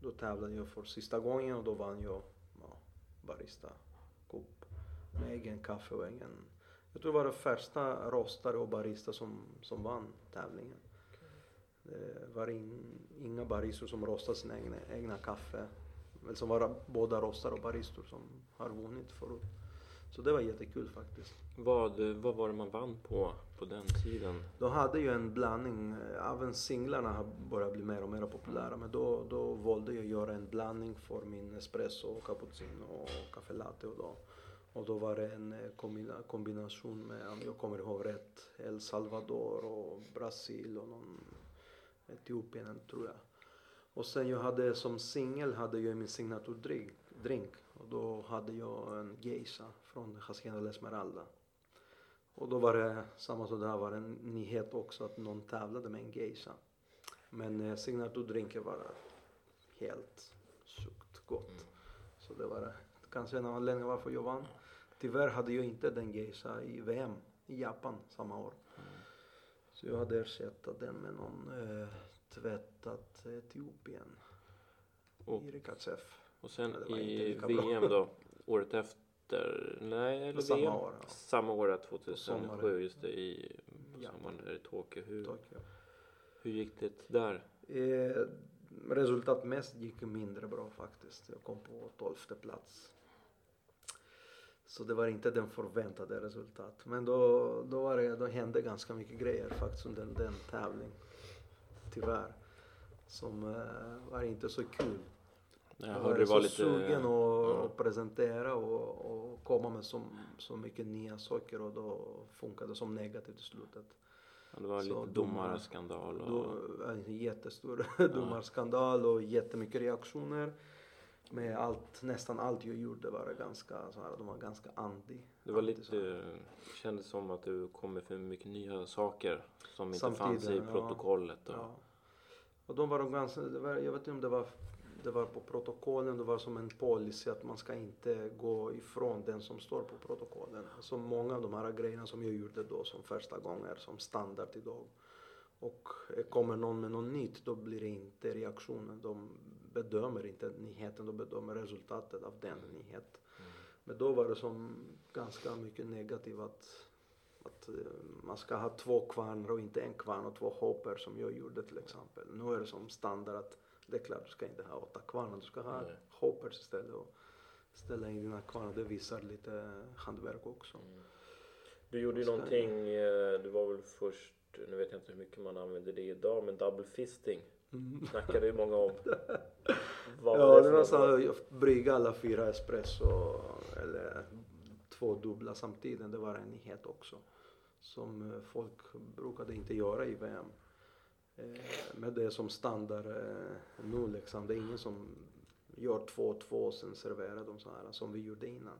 då 0.00 0.10
tävlade 0.10 0.54
jag 0.54 0.68
för 0.68 0.82
sista 0.82 1.18
gången 1.18 1.56
och 1.56 1.64
då 1.64 1.74
vann 1.74 2.02
jag 2.02 2.22
ja, 2.60 2.76
Barista 3.22 3.68
Cup 4.30 4.64
med 5.20 5.30
egen 5.32 5.62
kaffe 5.62 5.94
och 5.94 6.06
egen... 6.06 6.44
Jag 6.92 7.02
tror 7.02 7.12
det 7.12 7.18
var 7.18 7.24
det 7.24 7.32
första 7.32 8.10
rostare 8.10 8.56
och 8.56 8.68
barista 8.68 9.12
som, 9.12 9.46
som 9.60 9.82
vann 9.82 10.12
tävlingen. 10.32 10.78
Det 11.82 12.28
var 12.34 12.50
in, 12.50 12.98
inga 13.20 13.44
baristor 13.44 13.86
som 13.86 14.06
rostade 14.06 14.38
sina 14.38 14.58
egna, 14.58 14.76
egna 14.90 15.18
kaffe. 15.18 15.66
Eller 16.24 16.34
som 16.34 16.48
var 16.48 16.74
båda 16.86 17.20
rostare 17.20 17.52
och 17.52 17.60
baristor 17.60 18.02
som 18.02 18.20
har 18.56 18.68
vunnit 18.68 19.12
förut. 19.12 19.42
Så 20.10 20.22
det 20.22 20.32
var 20.32 20.40
jättekul 20.40 20.88
faktiskt. 20.88 21.34
Vad, 21.56 22.00
eh, 22.00 22.16
vad 22.16 22.36
var 22.36 22.48
det 22.48 22.54
man 22.54 22.70
vann 22.70 22.96
på, 23.02 23.32
på 23.58 23.64
den 23.64 23.86
tiden? 24.04 24.42
Då 24.58 24.68
hade 24.68 25.00
ju 25.00 25.10
en 25.10 25.34
blandning, 25.34 25.92
eh, 25.92 26.32
även 26.32 26.54
singlarna 26.54 27.12
har 27.12 27.24
börjat 27.50 27.72
bli 27.72 27.84
mer 27.84 28.02
och 28.02 28.08
mer 28.08 28.26
populära. 28.26 28.76
Men 28.76 28.90
då, 28.90 29.24
då 29.30 29.54
valde 29.54 29.94
jag 29.94 30.06
göra 30.06 30.34
en 30.34 30.48
blandning 30.50 30.94
för 30.94 31.24
min 31.24 31.54
espresso, 31.54 32.20
cappuccino 32.20 32.84
och 32.84 33.08
caffè 33.32 33.54
latte. 33.54 33.86
Och 33.86 33.96
då, 33.96 34.16
och 34.72 34.84
då 34.84 34.98
var 34.98 35.16
det 35.16 35.32
en 35.32 35.52
eh, 35.52 35.70
kombina, 35.76 36.14
kombination 36.26 37.06
med, 37.06 37.28
om 37.28 37.38
jag 37.44 37.58
kommer 37.58 37.78
ihåg 37.78 38.06
rätt, 38.06 38.48
El 38.58 38.80
Salvador 38.80 39.64
och 39.64 40.02
Brasil 40.14 40.78
och 40.78 40.88
någon 40.88 41.24
Etiopien 42.12 42.80
tror 42.90 43.06
jag. 43.06 43.14
Och 43.94 44.06
sen 44.06 44.28
jag 44.28 44.38
hade 44.38 44.74
som 44.74 44.98
singel 44.98 45.54
hade 45.54 45.80
jag 45.80 45.96
min 45.96 46.08
signaturdrink 46.08 46.92
drink, 47.22 47.52
och 47.74 47.88
då 47.88 48.22
hade 48.28 48.52
jag 48.52 48.98
en 48.98 49.16
geisha 49.20 49.64
från 49.84 50.16
Hacienda 50.20 50.60
La 50.60 50.70
Esmeralda. 50.70 51.22
Och 52.34 52.48
då 52.48 52.58
var 52.58 52.74
det 52.74 53.04
samma 53.16 53.46
som 53.46 53.60
det 53.60 53.68
här 53.68 53.76
var 53.76 53.92
en 53.92 54.12
nyhet 54.12 54.74
också 54.74 55.04
att 55.04 55.16
någon 55.16 55.40
tävlade 55.40 55.88
med 55.88 56.00
en 56.00 56.10
geisha. 56.10 56.52
Men 57.30 57.60
eh, 57.60 57.76
signaturdrinken 57.76 58.64
var 58.64 58.78
helt 59.78 60.32
sjukt 60.64 61.26
gott. 61.26 61.66
Så 62.18 62.34
det 62.34 62.46
var 62.46 62.76
kanske 63.10 63.38
en 63.38 63.46
av 63.46 63.54
anledningarna 63.54 63.94
varför 63.94 64.10
jag 64.10 64.22
vann 64.22 64.46
tyvärr 65.02 65.28
hade 65.28 65.52
jag 65.52 65.64
inte 65.64 65.90
den 65.90 66.12
Geisa 66.12 66.62
i 66.62 66.80
VM 66.80 67.12
i 67.46 67.60
Japan 67.60 67.94
samma 68.08 68.38
år. 68.38 68.52
Så 69.82 69.88
jag 69.88 69.98
hade 69.98 70.20
ersatt 70.20 70.68
den 70.80 70.94
med 70.94 71.14
någon 71.14 71.50
eh, 71.80 71.88
tvättat 72.28 73.26
Etiopien 73.26 74.16
Och, 75.24 75.42
i 75.44 75.50
Rikatsev. 75.50 75.98
och 76.40 76.50
sen 76.50 76.76
Ja, 76.88 76.98
i. 76.98 77.34
VM 77.48 77.82
då, 77.88 78.08
året 78.46 78.74
efter? 78.74 79.78
Nej, 79.80 80.28
eller 80.28 80.40
Samma 80.40 80.60
VM? 80.60 80.72
år, 80.74 80.94
ja. 81.02 81.08
Samma 81.08 81.52
år, 81.52 81.80
2007, 81.88 82.16
sommaren. 82.16 82.82
just 82.82 83.00
det, 83.00 83.18
i 83.20 83.56
Japan. 84.00 84.18
sommaren 84.20 84.44
där 84.44 84.54
i 84.54 84.58
Tokyo. 84.58 85.02
Hur, 85.06 85.24
Tokyo. 85.24 85.58
hur 86.42 86.50
gick 86.50 86.80
det 86.80 86.92
där? 87.08 87.46
Eh, 87.68 88.26
resultatmässigt 88.90 89.80
gick 89.80 90.00
det 90.00 90.06
mindre 90.06 90.46
bra 90.46 90.70
faktiskt. 90.70 91.28
Jag 91.28 91.42
kom 91.42 91.60
på 91.60 91.90
tolfte 91.98 92.34
plats. 92.34 92.92
Så 94.66 94.84
det 94.84 94.94
var 94.94 95.06
inte 95.06 95.30
den 95.30 95.50
förväntade 95.50 96.20
resultat. 96.20 96.80
Men 96.84 97.04
då, 97.04 97.62
då, 97.68 97.82
var 97.82 97.96
det, 97.96 98.16
då 98.16 98.26
hände 98.26 98.62
ganska 98.62 98.94
mycket 98.94 99.18
grejer 99.18 99.48
faktiskt 99.48 99.86
under 99.86 100.06
den 100.06 100.34
tävlingen. 100.50 100.92
Tyvärr. 101.94 102.34
Som 103.06 103.54
eh, 103.54 104.10
var 104.10 104.22
inte 104.22 104.48
så 104.48 104.62
kul. 104.64 104.98
Jag 105.76 105.88
Jag 105.88 106.00
var 106.00 106.18
det 106.18 106.24
var 106.24 106.36
så 106.36 106.38
lite... 106.38 106.54
sugen 106.54 107.00
att 107.00 107.06
ja. 107.06 107.70
presentera 107.76 108.54
och, 108.54 109.10
och 109.10 109.44
komma 109.44 109.68
med 109.68 109.84
så, 109.84 110.02
så 110.38 110.56
mycket 110.56 110.86
nya 110.86 111.18
saker 111.18 111.60
och 111.60 111.72
då 111.72 112.16
funkade 112.32 112.72
det 112.72 112.76
som 112.76 112.94
negativt 112.94 113.38
i 113.38 113.42
slutet. 113.42 113.84
Ja, 114.52 114.60
det 114.60 114.66
var 114.66 114.80
Så 114.82 115.04
lite 115.04 115.14
domarskandal 115.14 116.20
och... 116.20 116.30
Då, 116.30 116.84
en 116.84 117.18
jättestor 117.18 117.86
domarskandal 118.14 119.06
och 119.06 119.22
jättemycket 119.22 119.80
reaktioner. 119.80 120.52
Med 121.34 121.56
allt, 121.56 122.02
nästan 122.02 122.40
allt 122.40 122.64
jag 122.64 122.76
gjorde 122.76 123.10
var 123.10 123.34
ganska 123.38 123.92
så 123.92 124.00
här, 124.00 124.10
de 124.18 124.26
var 124.26 124.36
ganska 124.36 124.70
anti. 124.74 125.18
Det 125.42 125.52
var 125.52 125.62
lite, 125.62 126.22
kändes 126.82 127.06
som 127.06 127.30
att 127.30 127.42
du 127.42 127.68
kom 127.68 127.92
med 127.92 128.02
för 128.02 128.16
mycket 128.18 128.46
nya 128.46 128.86
saker 128.86 129.44
som 129.76 129.86
inte 129.86 129.98
Samtidigt, 129.98 130.44
fanns 130.44 130.48
i 130.48 130.60
protokollet. 130.72 131.48
Och, 131.48 131.54
Ja. 131.54 131.70
Och 132.66 132.74
de 132.74 132.88
var 132.88 133.10
ganska, 133.10 133.40
var, 133.40 133.76
jag 133.76 133.92
vet 133.92 134.00
inte 134.00 134.10
om 134.10 134.20
det 134.20 134.28
var, 134.28 134.46
det 135.02 135.10
var 135.10 135.26
på 135.26 135.40
protokollen, 135.40 136.18
det 136.18 136.24
var 136.24 136.38
som 136.38 136.56
en 136.56 136.68
policy 136.68 137.30
att 137.30 137.42
man 137.42 137.56
ska 137.56 137.74
inte 137.74 138.30
gå 138.40 138.72
ifrån 138.72 139.22
den 139.26 139.42
som 139.42 139.60
står 139.60 139.82
på 139.82 139.96
protokollen. 140.06 140.64
Så 140.80 140.96
många 140.96 141.34
av 141.34 141.42
de 141.42 141.54
här 141.54 141.72
grejerna 141.72 142.06
som 142.06 142.24
jag 142.24 142.34
gjorde 142.34 142.62
då 142.62 142.84
som 142.84 143.02
första 143.02 143.38
gånger 143.38 143.74
som 143.74 143.98
standard 143.98 144.48
idag. 144.52 144.84
Och 145.62 145.88
eh, 146.16 146.22
kommer 146.22 146.56
någon 146.56 146.80
med 146.80 146.90
något 146.90 147.12
nytt 147.12 147.44
då 147.44 147.54
blir 147.54 147.80
det 147.80 147.86
inte 147.86 148.34
reaktionen. 148.34 149.00
De 149.02 149.28
bedömer 149.72 150.26
inte 150.26 150.52
nyheten, 150.58 151.06
de 151.06 151.16
bedömer 151.16 151.54
resultatet 151.54 152.22
av 152.22 152.32
den 152.40 152.58
nyheten. 152.72 153.20
Men 153.84 153.98
då 153.98 154.12
var 154.12 154.28
det 154.28 154.36
som 154.36 154.76
ganska 155.12 155.56
mycket 155.56 155.86
negativt 155.86 156.40
att, 156.40 156.88
att 157.42 157.68
eh, 157.68 157.74
man 158.22 158.36
ska 158.36 158.56
ha 158.56 158.68
två 158.76 159.06
kvarnar 159.06 159.50
och 159.50 159.60
inte 159.60 159.80
en 159.80 159.94
kvarn 159.94 160.26
och 160.26 160.36
två 160.36 160.50
hopper 160.50 160.96
som 160.96 161.20
jag 161.20 161.32
gjorde 161.32 161.62
till 161.62 161.78
exempel. 161.78 162.24
Nu 162.34 162.54
är 162.54 162.60
det 162.60 162.66
som 162.66 162.88
standard 162.88 163.36
att 163.36 163.58
det 163.86 163.96
är 163.96 164.04
klart 164.04 164.24
du 164.24 164.30
ska 164.30 164.46
inte 164.46 164.62
ha 164.62 164.76
åtta 164.76 165.00
kvarnar, 165.00 165.36
du 165.36 165.42
ska 165.42 165.60
ha 165.60 165.82
Nej. 165.82 165.96
hoppers 166.08 166.60
istället 166.60 166.94
och 166.94 167.14
ställa 167.74 168.10
in 168.10 168.22
dina 168.22 168.40
kvarnar. 168.40 168.72
Det 168.72 168.84
visar 168.84 169.20
lite 169.20 169.84
handverk 169.96 170.46
också. 170.46 170.78
Du 171.90 172.00
gjorde 172.00 172.20
ju 172.20 172.26
någonting, 172.26 172.88
eh, 172.88 173.40
du 173.42 173.50
var 173.50 173.66
väl 173.66 173.82
först, 173.82 174.34
nu 174.68 174.76
vet 174.76 174.92
jag 174.92 174.98
inte 175.00 175.12
hur 175.12 175.18
mycket 175.18 175.38
man 175.38 175.56
använder 175.56 175.92
det 175.92 176.02
idag, 176.02 176.44
men 176.44 176.56
double 176.56 176.84
fisting 176.84 177.42
Mm. 177.72 178.06
snackade 178.10 178.46
ju 178.46 178.52
många 178.52 178.76
om. 178.76 178.90
Vad 180.22 180.40
Ja, 180.40 180.60
det 180.60 180.70
var 180.70 180.84
så 180.84 181.34
brygga 181.48 181.94
alla 181.94 182.12
fyra 182.12 182.48
espresso 182.48 183.40
eller 183.82 184.24
två 184.88 185.14
dubbla 185.14 185.54
samtidigt. 185.54 186.12
Det 186.12 186.18
var 186.18 186.34
en 186.34 186.50
nyhet 186.50 186.86
också. 186.86 187.16
Som 187.80 188.32
eh, 188.32 188.40
folk 188.40 188.92
brukade 189.16 189.54
inte 189.54 189.74
göra 189.74 190.06
i 190.06 190.14
VM. 190.14 190.46
Eh, 191.36 191.60
Men 191.94 192.14
det 192.14 192.24
är 192.24 192.30
som 192.30 192.48
standard 192.48 193.06
eh, 193.06 193.84
nu 193.84 194.06
liksom. 194.06 194.46
Det 194.46 194.54
är 194.54 194.58
ingen 194.58 194.78
som 194.78 195.08
gör 195.76 196.06
två 196.06 196.28
och 196.28 196.40
två 196.40 196.64
och 196.66 196.74
sen 196.74 196.94
serverar 196.94 197.44
de 197.44 197.58
så 197.58 197.68
här 197.70 197.92
som 197.92 198.12
vi 198.12 198.20
gjorde 198.20 198.46
innan. 198.46 198.78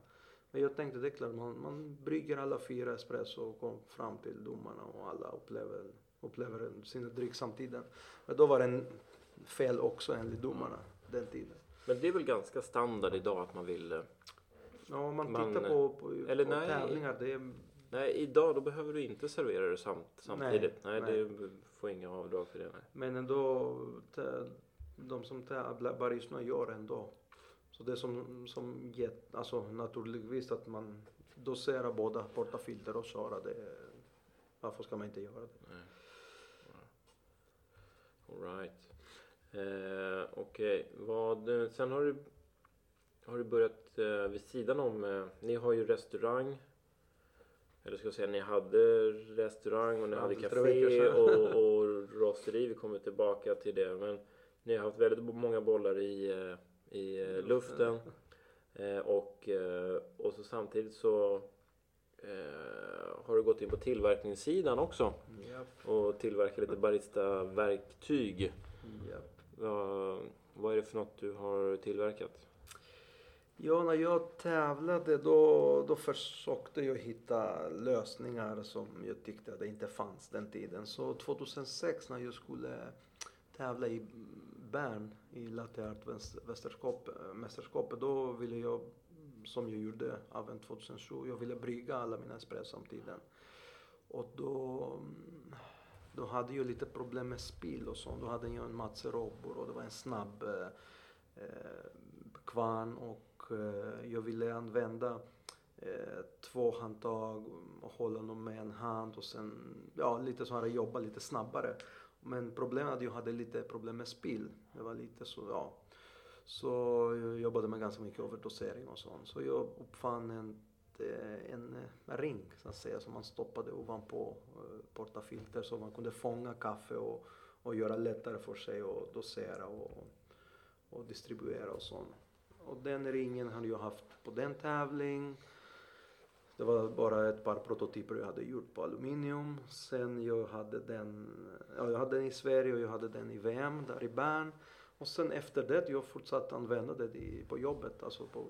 Men 0.53 0.61
jag 0.61 0.75
tänkte 0.75 0.99
det 0.99 1.07
är 1.07 1.11
klart 1.11 1.35
man, 1.35 1.61
man 1.61 1.97
brygger 2.03 2.37
alla 2.37 2.59
fyra 2.59 2.93
espresso 2.93 3.41
och 3.41 3.59
kommer 3.59 3.77
fram 3.87 4.17
till 4.17 4.43
domarna 4.43 4.83
och 4.83 5.09
alla 5.09 5.27
upplever, 5.27 5.83
upplever 6.21 6.71
sina 6.83 7.09
dryck 7.09 7.35
samtidigt. 7.35 7.81
Men 8.25 8.37
då 8.37 8.45
var 8.45 8.59
det 8.59 8.65
en 8.65 8.85
fel 9.45 9.79
också 9.79 10.13
enligt 10.13 10.41
domarna 10.41 10.79
den 11.11 11.27
tiden. 11.27 11.57
Men 11.87 11.99
det 11.99 12.07
är 12.07 12.11
väl 12.11 12.23
ganska 12.23 12.61
standard 12.61 13.13
idag 13.15 13.37
att 13.39 13.53
man 13.53 13.65
vill... 13.65 13.91
eh, 13.91 13.99
Ja, 14.85 14.97
om 14.97 15.15
man, 15.15 15.31
Man- 15.31 15.53
tittar 15.53 15.69
på, 15.69 15.89
på, 15.89 16.11
eller 16.27 16.45
på 16.45 16.51
nej. 16.51 16.67
tävlingar, 16.67 17.15
det 17.19 17.31
är, 17.31 17.51
Nej, 17.91 18.11
idag 18.11 18.55
då 18.55 18.61
behöver 18.61 18.93
du 18.93 19.01
inte 19.03 19.29
servera 19.29 19.67
det 19.69 19.77
samt, 19.77 20.07
samtidigt. 20.17 20.73
Nej, 20.83 21.01
nej. 21.01 21.23
det 21.23 21.49
får 21.79 21.89
inga 21.89 22.11
avdrag 22.11 22.47
för 22.47 22.59
det. 22.59 22.65
Nej. 22.73 22.81
men 22.93 23.15
ändå, 23.15 23.75
de 24.95 25.23
som 25.23 25.41
tävlar, 25.41 25.99
baristorna 25.99 26.41
gör 26.41 26.71
ändå. 26.71 27.09
Så 27.83 27.89
det 27.89 27.97
som, 27.97 28.47
som 28.47 28.91
get, 28.93 29.35
alltså 29.35 29.61
naturligtvis 29.71 30.51
att 30.51 30.67
man 30.67 31.01
doserar 31.35 31.93
båda 31.93 32.23
portafilter 32.23 32.97
och 32.97 33.05
köra 33.05 33.39
det. 33.39 33.55
Varför 34.59 34.83
ska 34.83 34.97
man 34.97 35.07
inte 35.07 35.21
göra 35.21 35.39
det? 35.41 35.47
nej. 35.69 35.83
All 38.29 38.57
right. 38.57 38.89
Eh, 39.51 40.39
Okej, 40.39 40.87
eh, 40.99 41.69
Sen 41.69 41.91
har 41.91 42.01
du, 42.01 42.15
har 43.25 43.37
du 43.37 43.43
börjat 43.43 43.99
eh, 43.99 44.27
vid 44.27 44.41
sidan 44.41 44.79
om... 44.79 45.03
Eh, 45.03 45.25
ni 45.39 45.55
har 45.55 45.73
ju 45.73 45.85
restaurang. 45.85 46.57
Eller 47.83 47.97
ska 47.97 48.07
jag 48.07 48.13
säga, 48.13 48.27
ni 48.27 48.39
hade 48.39 49.11
restaurang 49.11 50.01
och 50.01 50.09
ni 50.09 50.15
hade 50.15 50.35
café 50.35 51.07
och, 51.09 51.55
och 51.55 52.13
rosteri. 52.13 52.67
Vi 52.67 52.75
kommer 52.75 52.99
tillbaka 52.99 53.55
till 53.55 53.75
det. 53.75 53.95
Men 53.95 54.19
ni 54.63 54.75
har 54.75 54.85
haft 54.85 54.99
väldigt 54.99 55.23
många 55.23 55.61
bollar 55.61 55.99
i, 55.99 56.31
eh, 56.31 56.57
i 56.93 57.21
eh, 57.21 57.45
luften. 57.45 57.99
Eh, 58.73 58.97
och, 58.97 59.49
eh, 59.49 60.01
och 60.17 60.33
så 60.33 60.43
samtidigt 60.43 60.93
så 60.93 61.35
eh, 62.17 63.25
har 63.25 63.35
du 63.35 63.43
gått 63.43 63.61
in 63.61 63.69
på 63.69 63.77
tillverkningssidan 63.77 64.79
också 64.79 65.13
Japp, 65.49 65.89
och 65.89 66.19
tillverkar 66.19 66.61
lite 66.61 66.75
barista-verktyg. 66.75 68.53
Vad, 69.57 70.19
vad 70.53 70.73
är 70.73 70.75
det 70.75 70.83
för 70.83 70.97
något 70.97 71.17
du 71.19 71.33
har 71.33 71.77
tillverkat? 71.77 72.47
Ja, 73.57 73.83
när 73.83 73.93
jag 73.93 74.37
tävlade 74.37 75.17
då, 75.17 75.85
då 75.87 75.95
försökte 75.95 76.81
jag 76.81 76.97
hitta 76.97 77.69
lösningar 77.69 78.63
som 78.63 78.87
jag 79.07 79.23
tyckte 79.23 79.53
att 79.53 79.59
det 79.59 79.67
inte 79.67 79.87
fanns 79.87 80.29
den 80.29 80.51
tiden. 80.51 80.85
Så 80.85 81.13
2006 81.13 82.09
när 82.09 82.17
jag 82.17 82.33
skulle 82.33 82.77
tävla 83.57 83.87
i 83.87 84.01
Bern 84.73 85.13
i 85.31 85.47
Latte 85.47 85.89
art 85.89 87.09
mästerskapet, 87.35 87.99
då 87.99 88.31
ville 88.31 88.57
jag, 88.57 88.81
som 89.45 89.69
jag 89.69 89.81
gjorde 89.81 90.19
även 90.35 90.59
2007, 90.59 91.15
jag 91.27 91.37
ville 91.37 91.55
brygga 91.55 91.95
alla 91.95 92.17
mina 92.17 92.35
espresso 92.35 92.65
samtidigt. 92.65 93.05
Och 94.07 94.33
då, 94.35 94.99
då 96.13 96.25
hade 96.25 96.53
jag 96.53 96.65
lite 96.65 96.85
problem 96.85 97.29
med 97.29 97.39
spill 97.39 97.87
och 97.87 97.97
sånt. 97.97 98.21
Då 98.21 98.27
hade 98.27 98.47
jag 98.47 98.65
en 98.65 98.75
Matze 98.75 99.11
Robur 99.11 99.57
och 99.57 99.67
det 99.67 99.73
var 99.73 99.81
en 99.81 99.91
snabb 99.91 100.43
eh, 100.43 100.67
eh, 101.35 101.89
kvarn 102.45 102.97
och 102.97 103.43
eh, 103.51 104.11
jag 104.11 104.21
ville 104.21 104.53
använda 104.53 105.19
eh, 105.77 106.23
två 106.41 106.79
handtag 106.79 107.45
och 107.81 107.91
hålla 107.91 108.19
dem 108.21 108.43
med 108.43 108.59
en 108.59 108.71
hand 108.71 109.15
och 109.17 109.23
sen 109.23 109.75
ja, 109.95 110.17
lite 110.17 110.45
så 110.45 110.55
här 110.55 110.65
jobba 110.65 110.99
lite 110.99 111.19
snabbare. 111.19 111.75
Men 112.23 112.51
problemet 112.55 112.91
är 112.91 112.97
att 112.97 113.03
jag 113.03 113.11
hade 113.11 113.31
lite 113.31 113.61
problem 113.61 113.97
med 113.97 114.07
spill. 114.07 114.49
Det 114.73 114.83
var 114.83 114.93
lite 114.93 115.25
så, 115.25 115.45
ja. 115.49 115.73
Så 116.45 116.67
jag 117.23 117.39
jobbade 117.39 117.67
med 117.67 117.79
ganska 117.79 118.03
mycket 118.03 118.19
överdosering 118.19 118.87
och 118.87 118.99
sånt. 118.99 119.27
Så 119.27 119.41
jag 119.41 119.69
uppfann 119.79 120.31
en, 120.31 120.61
eh, 120.99 121.53
en 121.53 121.75
eh, 121.75 122.17
ring 122.17 122.53
så 122.57 122.69
att 122.69 122.75
säga 122.75 122.99
som 122.99 123.13
man 123.13 123.23
stoppade 123.23 123.71
ovanpå 123.71 124.37
eh, 124.55 124.85
portafilter 124.93 125.61
så 125.61 125.77
man 125.77 125.91
kunde 125.91 126.11
fånga 126.11 126.53
kaffe 126.53 126.95
och, 126.95 127.27
och 127.63 127.75
göra 127.75 127.97
lättare 127.97 128.37
för 128.37 128.55
sig 128.55 128.81
att 128.81 129.13
dosera 129.13 129.65
och, 129.65 130.07
och 130.89 131.05
distribuera 131.05 131.71
och 131.71 131.81
sånt. 131.81 132.15
Och 132.57 132.77
den 132.83 133.11
ringen 133.11 133.47
hade 133.47 133.67
jag 133.67 133.79
haft 133.79 134.23
på 134.23 134.31
den 134.31 134.55
tävling. 134.55 135.37
Det 136.57 136.63
var 136.63 136.89
bara 136.89 137.29
ett 137.29 137.43
par 137.43 137.55
prototyper 137.55 138.15
jag 138.15 138.25
hade 138.25 138.43
gjort 138.43 138.73
på 138.73 138.83
aluminium. 138.83 139.59
Sen 139.69 140.23
jag 140.23 140.45
hade 140.45 140.79
den, 140.79 141.27
ja, 141.77 141.89
jag 141.89 141.99
hade 141.99 142.15
den 142.15 142.25
i 142.25 142.31
Sverige 142.31 142.73
och 142.73 142.79
jag 142.79 142.89
hade 142.89 143.07
den 143.07 143.31
i 143.31 143.37
VM 143.37 143.85
där 143.87 144.03
i 144.03 144.09
Bern. 144.09 144.51
Och 144.97 145.07
sen 145.07 145.31
efter 145.31 145.63
det 145.63 145.89
jag 145.89 146.05
fortsatte 146.05 146.55
använda 146.55 146.93
det 146.93 147.15
i, 147.15 147.45
på 147.49 147.57
jobbet, 147.57 148.03
alltså 148.03 148.27
på, 148.27 148.47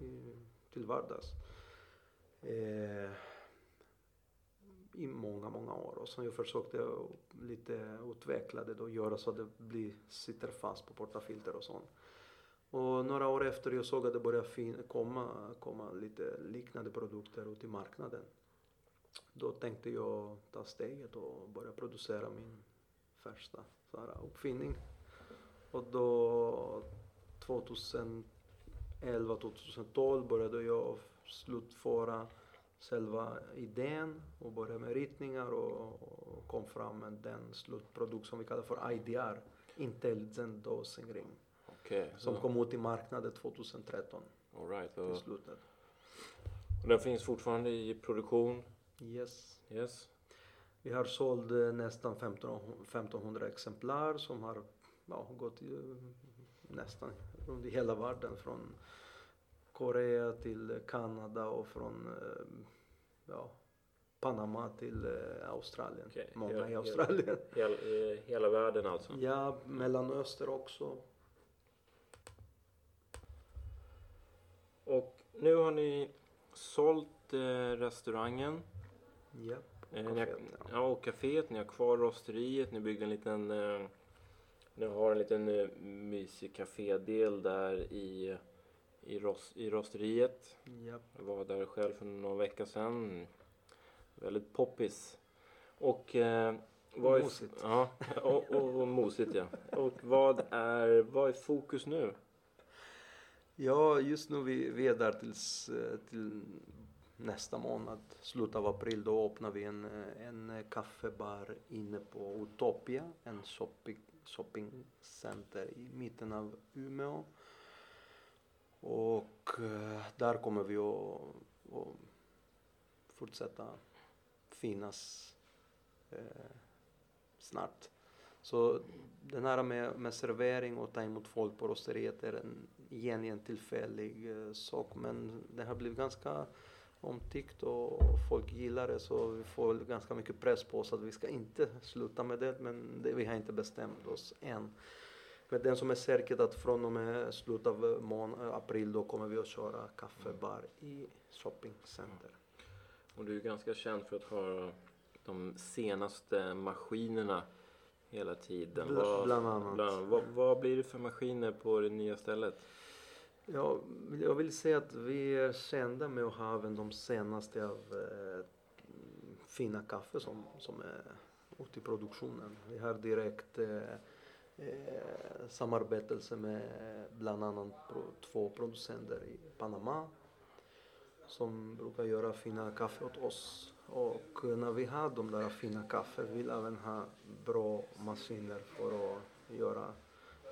i, 0.00 0.36
till 0.72 0.84
vardags. 0.84 1.32
Eh, 2.40 3.10
I 4.94 5.06
många, 5.06 5.50
många 5.50 5.74
år. 5.74 5.98
Och 5.98 6.08
sen 6.08 6.24
jag 6.24 6.34
försökte 6.34 6.88
lite 7.42 7.98
utveckla 8.10 8.64
det 8.64 8.80
och 8.80 8.90
göra 8.90 9.18
så 9.18 9.30
att 9.30 9.36
det 9.36 9.46
blir, 9.58 9.94
sitter 10.08 10.48
fast 10.48 10.86
på 10.86 10.94
portafilter 10.94 11.56
och 11.56 11.64
sånt. 11.64 11.90
Och 12.76 13.06
några 13.06 13.28
år 13.28 13.46
efter 13.46 13.72
jag 13.72 13.84
såg 13.84 14.06
att 14.06 14.12
det 14.12 14.20
började 14.20 14.48
fin- 14.48 14.82
komma, 14.88 15.54
komma 15.60 15.90
lite 15.92 16.36
liknande 16.40 16.90
produkter 16.90 17.52
ut 17.52 17.64
i 17.64 17.66
marknaden. 17.66 18.22
Då 19.32 19.52
tänkte 19.52 19.90
jag 19.90 20.36
ta 20.52 20.64
steget 20.64 21.16
och 21.16 21.48
börja 21.48 21.72
producera 21.72 22.30
min 22.30 22.58
första 23.16 23.58
så 23.90 24.00
här, 24.00 24.08
uppfinning. 24.24 24.74
Och 25.70 25.84
då 25.90 26.82
2011, 27.38 28.24
2012 29.40 30.26
började 30.26 30.62
jag 30.62 30.98
slutföra 31.24 32.26
själva 32.80 33.38
idén 33.54 34.22
och 34.38 34.52
började 34.52 34.78
med 34.78 34.94
ritningar 34.94 35.46
och, 35.46 36.02
och 36.02 36.46
kom 36.46 36.66
fram 36.66 36.98
med 36.98 37.12
den 37.12 37.54
slutprodukt 37.54 38.26
som 38.26 38.38
vi 38.38 38.44
kallar 38.44 38.62
för 38.62 38.92
IDR, 38.92 39.40
Intelligent 39.76 40.64
Dosing 40.64 41.12
Ring, 41.12 41.36
Okej. 41.86 42.14
som 42.18 42.34
så- 42.34 42.40
kom 42.40 42.56
ut 42.62 42.74
i 42.74 42.76
marknaden 42.78 43.32
2013 43.32 44.22
All 44.56 44.68
right. 44.68 44.98
Och, 44.98 45.18
slutet. 45.18 45.58
och 46.82 46.88
den 46.88 46.98
finns 46.98 47.24
fortfarande 47.24 47.70
i 47.70 47.94
produktion? 47.94 48.62
Yes. 49.00 49.60
Yes. 49.70 50.08
Vi 50.82 50.92
har 50.92 51.04
sålt 51.04 51.50
eh, 51.50 51.56
nästan 51.72 52.16
15 52.16 52.60
1500 52.82 53.46
exemplar 53.48 54.18
som 54.18 54.42
har 54.42 54.62
ja, 55.06 55.26
gått 55.38 55.62
i, 55.62 55.94
nästan 56.62 57.10
runt 57.46 57.64
i 57.64 57.70
hela 57.70 57.94
världen 57.94 58.36
från 58.36 58.74
Korea 59.72 60.32
till 60.32 60.78
Kanada 60.86 61.46
och 61.46 61.66
från 61.66 62.06
eh, 62.06 62.44
ja, 63.26 63.50
Panama 64.20 64.68
till 64.78 65.04
eh, 65.06 65.50
Australien. 65.50 66.06
Okej, 66.10 66.30
Många 66.34 66.64
hel- 66.64 66.72
i 66.72 66.74
Australien. 66.74 67.36
Hel, 67.54 67.72
I 67.72 68.22
hela 68.26 68.48
världen 68.50 68.86
alltså? 68.86 69.12
Ja, 69.18 69.58
Mellanöster 69.66 70.48
också. 70.48 70.98
Och 74.84 75.22
nu 75.40 75.54
har 75.54 75.70
ni 75.70 76.08
sålt 76.52 77.32
eh, 77.32 77.38
restaurangen. 77.78 78.62
Ja, 79.32 79.56
Eh, 79.92 80.04
har, 80.04 80.14
kaféet, 80.16 80.38
ja. 80.58 80.66
ja, 80.72 80.80
och 80.80 81.04
kaféet. 81.04 81.50
Ni 81.50 81.58
har 81.58 81.64
kvar 81.64 81.96
rosteriet. 81.96 82.72
Ni 82.72 82.80
byggde 82.80 83.04
en 83.04 83.10
liten... 83.10 83.50
Eh, 83.50 83.86
ni 84.74 84.86
har 84.86 85.12
en 85.12 85.18
liten 85.18 85.48
eh, 85.48 85.68
mysig 85.80 86.54
kafédel 86.54 87.42
där 87.42 87.92
i, 87.92 88.36
i, 89.02 89.18
ros, 89.18 89.52
i 89.56 89.70
rosteriet. 89.70 90.56
ja. 90.64 90.98
Jag 91.16 91.24
var 91.24 91.44
där 91.44 91.66
själv 91.66 91.94
för 91.94 92.04
någon 92.04 92.38
vecka 92.38 92.66
sedan. 92.66 93.26
Väldigt 94.14 94.52
poppis. 94.52 95.18
Och... 95.78 96.16
Eh, 96.16 96.54
vad 96.98 97.18
är, 97.18 97.22
Mosigt. 97.24 97.60
Ja, 97.62 97.90
och, 98.22 98.50
och, 98.50 98.80
och 98.80 98.88
mosigt 98.88 99.34
ja. 99.34 99.46
Och 99.70 100.04
vad 100.04 100.42
är, 100.50 101.02
vad 101.02 101.28
är 101.28 101.32
fokus 101.32 101.86
nu? 101.86 102.12
Ja, 103.58 104.00
just 104.00 104.30
nu 104.30 104.42
vi, 104.42 104.70
vi 104.70 104.88
är 104.88 104.94
där 104.94 105.12
tills, 105.12 105.68
eh, 105.68 105.98
till 105.98 106.42
nästa 107.16 107.58
månad, 107.58 107.98
slutet 108.20 108.56
av 108.56 108.66
april, 108.66 109.04
då 109.04 109.26
öppnar 109.26 109.50
vi 109.50 109.64
en, 109.64 109.84
eh, 109.84 110.26
en 110.26 110.64
kaffebar 110.70 111.54
inne 111.68 111.98
på 111.98 112.46
Utopia, 112.52 113.12
en 113.24 113.42
shopping, 113.42 113.98
shoppingcenter 114.24 115.70
i 115.78 115.90
mitten 115.94 116.32
av 116.32 116.56
Umeå. 116.74 117.24
Och 118.80 119.50
eh, 119.58 120.02
där 120.16 120.42
kommer 120.42 120.64
vi 120.64 120.76
att, 120.76 121.20
att 121.72 121.96
fortsätta 123.14 123.66
finnas 124.50 125.32
eh, 126.10 126.50
snart. 127.38 127.88
Så 128.42 128.80
den 129.22 129.44
här 129.44 129.62
med, 129.62 129.98
med 129.98 130.14
servering 130.14 130.78
och 130.78 130.92
ta 130.92 131.02
emot 131.02 131.28
folk 131.28 131.58
på 131.58 131.68
rosteriet 131.68 132.24
är 132.24 132.32
en, 132.32 132.66
igen 132.90 133.24
en 133.24 133.38
tillfällig 133.38 134.30
eh, 134.30 134.52
sak 134.52 134.94
men 134.94 135.42
det 135.56 135.64
har 135.64 135.74
blivit 135.74 135.98
ganska 135.98 136.46
omtyckt 137.00 137.62
och 137.62 138.00
folk 138.28 138.52
gillar 138.52 138.88
det 138.88 138.98
så 138.98 139.26
vi 139.26 139.44
får 139.44 139.74
väl 139.74 139.84
ganska 139.84 140.14
mycket 140.14 140.40
press 140.40 140.64
på 140.64 140.80
oss 140.80 140.92
att 140.92 141.00
vi 141.00 141.12
ska 141.12 141.28
inte 141.28 141.68
sluta 141.82 142.22
med 142.24 142.38
det 142.38 142.56
men 142.60 143.02
det, 143.02 143.12
vi 143.12 143.24
har 143.24 143.34
inte 143.34 143.52
bestämt 143.52 144.06
oss 144.06 144.34
än. 144.40 144.70
Men 145.48 145.62
den 145.62 145.76
som 145.76 145.90
är 145.90 145.94
säkert 145.94 146.40
att 146.40 146.54
från 146.54 146.84
och 146.84 146.92
med 146.92 147.34
slutet 147.34 147.66
av 147.66 147.84
eh, 147.84 148.00
mån- 148.00 148.40
eh, 148.40 148.54
april 148.54 148.92
då 148.92 149.04
kommer 149.04 149.28
vi 149.28 149.38
att 149.38 149.46
köra 149.46 149.88
kaffebar 149.88 150.66
i 150.80 151.06
shoppingcenter. 151.42 152.30
Och 153.16 153.24
du 153.24 153.36
är 153.36 153.40
ganska 153.40 153.74
känd 153.74 154.06
för 154.06 154.16
att 154.16 154.24
ha 154.24 154.70
de 155.24 155.54
senaste 155.56 156.54
maskinerna 156.54 157.42
hela 158.10 158.34
tiden. 158.34 158.88
Bl- 158.88 159.24
bland 159.24 159.46
annat. 159.46 159.74
bland- 159.74 160.06
vad, 160.08 160.22
vad 160.34 160.60
blir 160.60 160.76
det 160.76 160.82
för 160.82 160.98
maskiner 160.98 161.52
på 161.52 161.80
det 161.80 161.88
nya 161.88 162.16
stället? 162.16 162.54
Ja, 163.44 163.78
jag 164.22 164.34
vill 164.34 164.56
säga 164.56 164.76
att 164.76 164.94
vi 164.94 165.36
är 165.36 165.52
kända 165.52 166.08
med 166.08 166.24
att 166.24 166.34
ha 166.34 166.54
även 166.54 166.76
de 166.76 166.92
senaste 166.92 167.64
av 167.64 167.78
eh, 167.92 168.44
fina 169.46 169.82
kaffe 169.82 170.20
som, 170.20 170.44
som 170.58 170.80
är 170.80 171.02
ute 171.58 171.78
i 171.78 171.82
produktionen. 171.82 172.56
Vi 172.68 172.78
har 172.78 172.94
direkt 172.94 173.58
eh, 173.58 173.92
eh, 174.56 175.48
samarbetelse 175.48 176.36
med 176.36 176.62
bland 177.18 177.44
annat 177.44 177.72
pro, 177.92 178.02
två 178.32 178.50
producenter 178.50 179.24
i 179.24 179.36
Panama 179.58 180.08
som 181.26 181.76
brukar 181.76 182.04
göra 182.04 182.32
fina 182.32 182.70
kaffe 182.70 183.04
åt 183.04 183.16
oss. 183.16 183.72
Och 183.86 184.44
eh, 184.44 184.56
när 184.56 184.70
vi 184.70 184.84
har 184.84 185.10
de 185.10 185.30
där 185.30 185.48
fina 185.48 185.82
kaffe 185.82 186.22
vill 186.22 186.46
vi 186.46 186.52
även 186.52 186.76
ha 186.76 187.04
bra 187.44 187.82
maskiner 187.96 188.58
för 188.58 188.86
att 188.86 189.18
göra, 189.48 189.92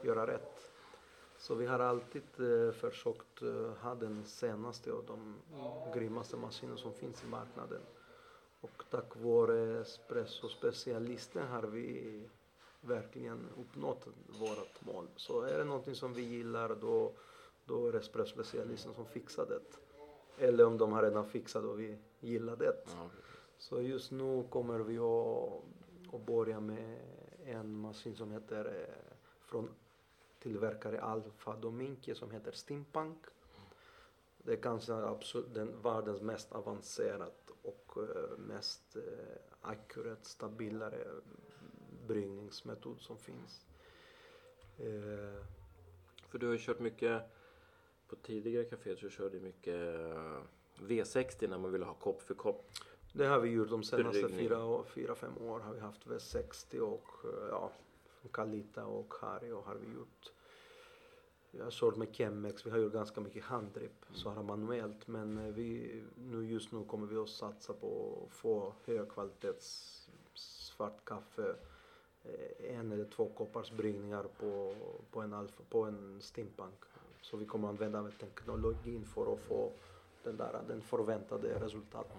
göra 0.03 0.27
rätt. 0.27 0.70
Så 1.38 1.55
vi 1.55 1.66
har 1.66 1.79
alltid 1.79 2.23
eh, 2.38 2.73
försökt 2.73 3.42
eh, 3.42 3.73
ha 3.83 3.94
den 3.94 4.25
senaste 4.25 4.92
och 4.92 5.05
de 5.05 5.35
grymmaste 5.94 6.37
maskiner 6.37 6.77
som 6.77 6.92
finns 6.92 7.25
i 7.25 7.27
marknaden. 7.27 7.81
Och 8.61 8.85
tack 8.90 9.16
vare 9.16 9.81
espresso-specialisten 9.81 11.47
har 11.49 11.62
vi 11.62 12.20
verkligen 12.81 13.49
uppnått 13.61 14.07
vårt 14.27 14.87
mål. 14.87 15.09
Så 15.16 15.42
är 15.42 15.59
det 15.59 15.64
någonting 15.64 15.94
som 15.94 16.14
vi 16.14 16.23
gillar 16.23 16.77
då, 16.81 17.12
då 17.64 17.88
är 17.88 17.92
det 17.92 17.99
espresso-specialisten 17.99 18.94
som 18.94 19.07
fixar 19.07 19.47
det. 19.47 19.61
Eller 20.38 20.66
om 20.66 20.79
de 20.79 20.92
har 20.92 21.03
redan 21.03 21.27
fixat 21.27 21.64
och 21.64 21.81
vi 21.81 21.99
gillar 22.20 22.57
det. 22.57 22.77
Ja, 22.87 23.11
Så 23.59 23.81
just 23.81 24.11
nu 24.11 24.44
kommer 24.51 24.79
vi 24.79 24.99
att, 24.99 26.14
att 26.14 26.27
börja 26.27 26.61
med 26.61 26.99
en 27.44 27.75
maskin 27.77 28.16
som 28.16 28.31
heter 28.33 28.64
eh, 28.64 29.16
från 29.40 29.68
tillverkare 30.38 31.01
Alfa 31.01 31.57
Dominque 31.57 32.14
som 32.14 32.31
heter 32.31 32.53
Steampunk. 32.53 33.18
Det 34.38 34.53
är 34.53 34.57
kanske 34.57 34.94
absolut 34.94 35.55
den 35.55 35.83
världens 35.83 36.20
mest 36.20 36.53
avancerad 36.53 37.33
och 37.62 37.97
eh, 37.97 38.38
mest 38.38 38.97
eh, 38.97 39.03
akkurat, 39.61 40.25
stabilare 40.25 41.07
bryggningsmetod 42.07 43.01
som 43.01 43.18
finns. 43.18 43.66
För 46.29 46.38
du 46.38 46.49
har 46.49 46.57
kört 46.57 46.81
mycket, 46.81 47.23
på 48.09 48.17
tidigare 48.17 48.64
kaféer 48.64 48.97
så 48.97 49.09
körde 49.09 49.40
mycket 49.40 49.75
eh, 49.75 50.40
V60 50.79 51.49
när 51.49 51.59
man 51.59 51.73
ville 51.73 51.85
ha 51.85 51.95
kopp 51.95 52.23
för 52.23 52.35
kopp. 52.35 52.71
Det 53.12 53.27
har 53.27 53.40
vi 53.40 53.51
gjort 53.51 53.71
de 53.71 53.83
senaste 53.83 54.29
fyra, 54.29 54.85
fyra, 54.85 55.14
fem 55.14 55.38
år 55.38 55.61
har 55.61 55.75
vi 55.75 55.81
haft 55.81 56.07
V60 56.07 56.79
och 56.79 57.09
eh, 57.25 57.49
ja, 57.51 57.71
Kalita 58.33 58.87
och 58.87 59.14
Harry 59.21 59.51
och 59.51 59.64
har 59.64 59.75
vi 59.75 59.95
gjort. 59.95 60.33
Har 61.64 61.71
kört 61.71 61.97
med 61.97 62.17
Chemex, 62.17 62.67
vi 62.67 62.71
har 62.71 62.79
gjort 62.79 62.93
ganska 62.93 63.21
mycket 63.21 63.45
handdrip 63.45 64.07
så 64.14 64.31
här 64.31 64.43
manuellt 64.43 65.07
men 65.07 65.38
eh, 65.38 65.55
vi, 65.55 66.03
nu 66.17 66.47
just 66.47 66.73
nu 66.73 66.85
kommer 66.85 67.07
vi 67.07 67.17
att 67.17 67.29
satsa 67.29 67.73
på 67.73 68.19
att 68.27 68.35
få 68.35 68.75
högkvalitets 68.85 69.90
svart 70.35 71.05
kaffe 71.05 71.57
en 72.59 72.93
eller 72.93 73.05
två 73.05 73.29
koppars 73.29 73.71
bryggningar 73.71 74.25
på, 74.38 74.75
på, 75.11 75.21
en 75.21 75.33
alfa, 75.33 75.62
på 75.69 75.83
en 75.83 76.21
steampunk. 76.21 76.75
Så 77.24 77.37
vi 77.37 77.46
kommer 77.46 77.68
använda 77.68 78.10
teknologin 78.20 79.04
för 79.04 79.32
att 79.32 79.40
få 79.40 79.72
den, 80.22 80.37
där, 80.37 80.60
den 80.68 80.82
förväntade 80.82 81.60
resultatet. 81.60 82.16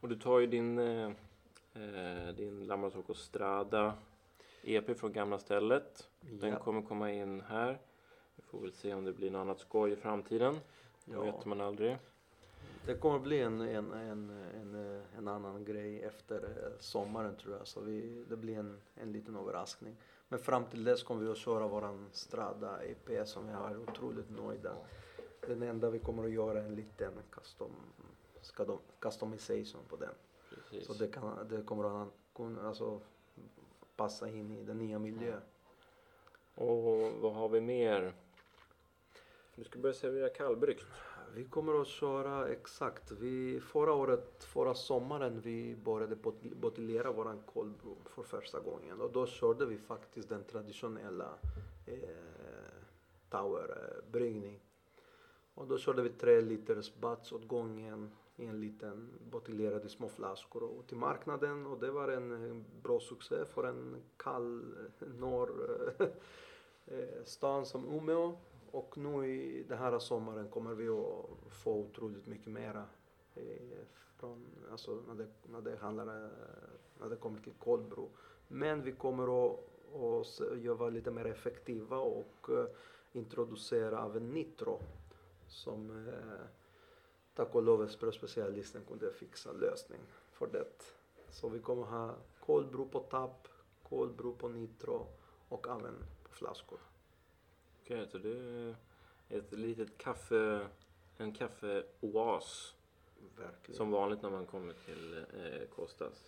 Och 0.00 0.08
du 0.08 0.16
tar 0.16 0.38
ju 0.38 0.46
din, 0.46 0.78
eh, 0.78 1.10
eh, 1.74 2.34
din 2.36 2.64
Lambrasocco 2.66 3.14
Strada 3.14 3.94
EP 4.62 4.94
från 4.98 5.12
gamla 5.12 5.38
stället. 5.38 6.08
Den 6.20 6.50
Ja. 6.50 6.58
kommer 6.58 6.82
komma 6.82 7.12
in 7.12 7.40
här. 7.40 7.78
Vi 8.36 8.42
får 8.42 8.60
väl 8.60 8.72
se 8.72 8.94
om 8.94 9.04
det 9.04 9.12
blir 9.12 9.30
något 9.30 9.40
annat 9.40 9.58
skoj 9.60 9.92
i 9.92 9.96
framtiden. 9.96 10.54
Det 11.04 11.12
Ja. 11.14 11.20
vet 11.22 11.44
man 11.44 11.60
aldrig. 11.60 11.96
Det 12.86 12.94
kommer 12.94 13.18
bli 13.18 13.40
en, 13.40 13.60
en, 13.60 13.92
en, 13.92 14.30
en, 14.30 15.02
en 15.18 15.28
annan 15.28 15.64
grej 15.64 16.02
efter 16.02 16.36
eh, 16.36 16.78
sommaren 16.80 17.36
tror 17.36 17.56
jag. 17.56 17.66
Så 17.66 17.80
vi, 17.80 18.24
det 18.28 18.36
blir 18.36 18.58
en, 18.58 18.80
en 18.94 19.12
liten 19.12 19.36
överraskning. 19.36 19.96
Men 20.28 20.38
fram 20.38 20.64
till 20.64 20.84
dess 20.84 21.02
kommer 21.02 21.24
vi 21.24 21.30
att 21.30 21.38
köra 21.38 21.68
våran 21.68 22.08
Strada 22.12 22.82
EP 22.84 23.28
som 23.28 23.46
vi 23.46 23.52
är 23.52 23.78
otroligt 23.78 24.30
nöjda. 24.30 24.76
Den 25.40 25.62
enda 25.62 25.90
vi 25.90 25.98
kommer 25.98 26.24
att 26.24 26.30
göra 26.30 26.58
är 26.58 26.64
en 26.64 26.74
liten 26.74 27.12
custom, 27.30 27.70
customization 28.98 29.80
på 29.88 29.96
den. 29.96 30.14
Precis. 30.50 30.86
Så 30.86 30.92
det, 30.92 31.08
kan, 31.08 31.48
det 31.48 31.62
kommer 31.62 32.02
att 32.02 32.08
kunna 32.34 32.68
alltså, 32.68 33.00
passa 33.96 34.28
in 34.28 34.50
i 34.50 34.62
den 34.62 34.78
nya 34.78 34.98
miljön. 34.98 35.40
Och 36.54 37.12
vad 37.20 37.34
har 37.34 37.48
vi 37.48 37.60
mer? 37.60 38.14
Du 39.54 39.64
ska 39.64 39.78
börja 39.78 39.94
servera 39.94 40.28
kallbryggt. 40.28 40.86
Vi 41.34 41.44
kommer 41.44 41.80
att 41.80 41.86
köra 41.86 42.48
exakt. 42.48 43.10
Vi, 43.10 43.60
förra 43.60 43.92
året, 43.92 44.44
förra 44.44 44.74
sommaren, 44.74 45.40
vi 45.40 45.76
började 45.76 46.16
buteljera 46.42 47.12
våran 47.12 47.42
cold 47.46 47.74
för 48.04 48.22
första 48.22 48.60
gången. 48.60 49.00
Och 49.00 49.12
då 49.12 49.26
körde 49.26 49.66
vi 49.66 49.78
faktiskt 49.78 50.28
den 50.28 50.44
traditionella 50.44 51.28
eh, 51.86 51.98
towerbryggning. 53.30 54.54
Eh, 54.54 54.60
och 55.54 55.66
då 55.66 55.78
körde 55.78 56.02
vi 56.02 56.08
tre 56.08 56.40
liters 56.40 56.94
bats 56.94 57.32
åt 57.32 57.48
gången 57.48 58.10
i 58.36 58.46
en 58.46 58.60
liten 58.60 59.10
bottyllerad 59.30 59.84
i 59.84 59.88
små 59.88 60.08
flaskor 60.08 60.62
och 60.62 60.86
till 60.86 60.96
marknaden 60.96 61.66
och 61.66 61.78
det 61.78 61.90
var 61.90 62.08
en 62.08 62.64
bra 62.82 63.00
succé 63.00 63.44
för 63.44 63.64
en 63.64 63.96
kall 64.16 64.74
norr 65.18 65.92
eh, 66.86 67.24
stan 67.24 67.66
som 67.66 67.98
Umeå. 67.98 68.36
Och 68.74 68.98
nu 68.98 69.26
i 69.26 69.62
den 69.68 69.78
här 69.78 69.98
sommaren 69.98 70.48
kommer 70.48 70.74
vi 70.74 70.88
att 70.88 71.52
få 71.52 71.72
otroligt 71.72 72.26
mycket 72.26 72.46
mera 72.46 72.84
eh, 73.34 73.78
från, 74.16 74.46
alltså 74.70 75.02
när 75.08 75.14
det, 75.14 75.26
när 75.42 75.60
det 75.60 75.76
handlar, 75.76 76.24
eh, 76.24 76.30
när 77.00 77.08
det 77.08 77.16
kommer 77.16 77.40
till 77.40 77.52
kolbro. 77.52 78.10
Men 78.48 78.82
vi 78.82 78.92
kommer 78.92 79.46
att, 79.46 79.60
att 80.40 80.58
göra 80.58 80.88
lite 80.88 81.10
mer 81.10 81.24
effektiva 81.24 81.98
och 81.98 82.50
eh, 82.50 82.66
introducera 83.12 84.04
även 84.04 84.30
nitro 84.30 84.80
som 85.48 86.08
tack 87.34 87.54
och 87.54 87.62
lov 87.62 87.86
specialisten 87.86 88.82
kunde 88.88 89.12
fixa 89.12 89.52
lösning 89.52 90.00
för 90.32 90.46
det. 90.46 90.94
Så 91.30 91.48
vi 91.48 91.58
kommer 91.58 91.82
ha 91.82 92.14
kolbro 92.40 92.88
på 92.88 93.00
tapp, 93.00 93.48
kolbro 93.82 94.34
på 94.34 94.48
nitro 94.48 95.06
och 95.48 95.68
även 95.68 95.94
på 96.22 96.30
flaskor. 96.30 96.78
Okej, 97.84 98.06
så 98.06 98.18
det 98.18 98.36
är 98.38 98.74
ett 99.28 99.52
litet 99.52 99.98
kaffe, 99.98 100.66
en 101.18 101.32
kaffeoas. 101.32 102.74
Verkligen. 103.36 103.76
Som 103.76 103.90
vanligt 103.90 104.22
när 104.22 104.30
man 104.30 104.46
kommer 104.46 104.72
till 104.72 105.16
eh, 105.16 105.68
Kostas. 105.74 106.24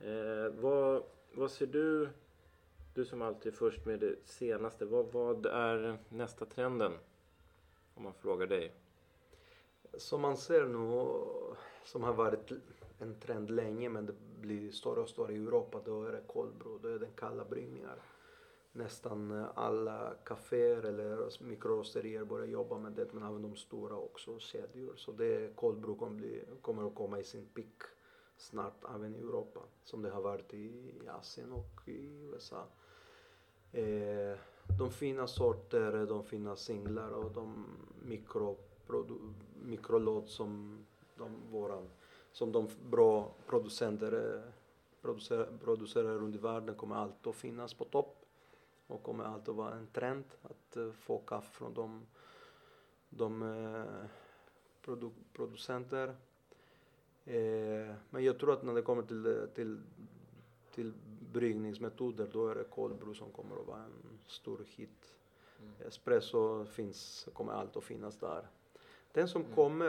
Eh, 0.00 0.60
vad, 0.60 1.02
vad 1.32 1.50
ser 1.50 1.66
du, 1.66 2.08
du 2.94 3.04
som 3.04 3.22
alltid 3.22 3.52
är 3.52 3.56
först 3.56 3.86
med 3.86 4.00
det 4.00 4.14
senaste, 4.24 4.84
vad, 4.84 5.12
vad 5.12 5.46
är 5.46 5.98
nästa 6.08 6.46
trenden? 6.46 6.92
Om 7.94 8.02
man 8.02 8.14
frågar 8.14 8.46
dig. 8.46 8.72
Som 9.92 10.20
man 10.20 10.36
ser 10.36 10.66
nu, 10.66 11.04
som 11.84 12.02
har 12.02 12.12
varit 12.12 12.52
en 12.98 13.20
trend 13.20 13.50
länge 13.50 13.88
men 13.88 14.06
det 14.06 14.14
blir 14.40 14.70
större 14.70 15.00
och 15.00 15.08
större 15.08 15.32
i 15.32 15.36
Europa, 15.36 15.80
då 15.84 16.04
är 16.04 16.12
det 16.12 16.22
cold 16.26 16.54
brew, 16.54 16.78
då 16.82 16.94
är 16.94 16.98
det 16.98 17.16
kalla 17.16 17.44
bryggningar. 17.44 17.96
Nästan 18.72 19.30
eh, 19.30 19.46
alla 19.54 20.14
kaféer 20.24 20.82
eller 20.82 21.42
mikrorosterier 21.44 22.24
börjar 22.24 22.46
jobba 22.46 22.78
med 22.78 22.92
det, 22.92 23.12
men 23.12 23.22
även 23.22 23.42
de 23.42 23.56
stora 23.56 23.96
också, 23.96 24.38
kedjor. 24.38 24.94
Så 24.96 25.12
det 25.12 25.56
cold 25.56 25.98
kommer, 25.98 26.44
kommer 26.60 26.86
att 26.86 26.94
komma 26.94 27.18
i 27.18 27.24
sin 27.24 27.46
pick 27.54 27.82
snart 28.36 28.84
även 28.94 29.14
i 29.14 29.18
Europa, 29.18 29.60
som 29.84 30.02
det 30.02 30.10
har 30.10 30.22
varit 30.22 30.54
i 30.54 30.92
Asien 31.08 31.52
och 31.52 31.88
i 31.88 32.28
USA. 32.32 32.64
Eh, 33.72 34.38
de 34.78 34.90
fina 34.90 35.26
sorter, 35.26 36.06
de 36.06 36.24
fina 36.24 36.56
singlar 36.56 37.10
och 37.10 37.30
de 37.30 37.66
mikro 38.02 38.56
mikrolåt 39.62 40.28
som 40.28 40.78
de, 41.16 41.36
våran, 41.50 41.88
som 42.32 42.52
de 42.52 42.68
bra 42.90 43.34
producenter 43.46 44.12
eh, 44.12 44.52
producerar, 45.02 45.48
producerar 45.64 46.14
runt 46.14 46.34
i 46.34 46.38
världen 46.38 46.74
kommer 46.74 46.96
alltid 46.96 47.26
att 47.26 47.36
finnas 47.36 47.74
på 47.74 47.84
topp. 47.84 48.19
Och 48.90 49.02
kommer 49.02 49.24
alltid 49.24 49.54
vara 49.54 49.74
en 49.74 49.86
trend 49.86 50.24
att 50.42 50.76
eh, 50.76 50.92
få 50.92 51.18
kaffe 51.18 51.50
från 51.52 51.74
de, 51.74 52.06
de 53.10 53.42
eh, 53.42 54.06
produ, 54.82 55.10
producenter. 55.32 56.08
Eh, 57.24 57.94
men 58.10 58.24
jag 58.24 58.38
tror 58.38 58.52
att 58.52 58.62
när 58.62 58.74
det 58.74 58.82
kommer 58.82 59.02
till, 59.02 59.48
till, 59.54 59.80
till 60.74 60.92
bryggningsmetoder 61.32 62.30
då 62.32 62.48
är 62.48 62.54
det 62.54 62.64
cold 62.64 62.94
brew 62.96 63.14
som 63.18 63.30
kommer 63.32 63.60
att 63.60 63.66
vara 63.66 63.82
en 63.82 64.18
stor 64.26 64.60
hit. 64.76 65.14
Espresso 65.86 66.64
finns, 66.64 67.28
kommer 67.32 67.52
alltid 67.52 67.76
att 67.76 67.84
finnas 67.84 68.18
där. 68.18 68.46
Den 69.12 69.28
som 69.28 69.42
Mm. 69.42 69.54
kommer 69.54 69.86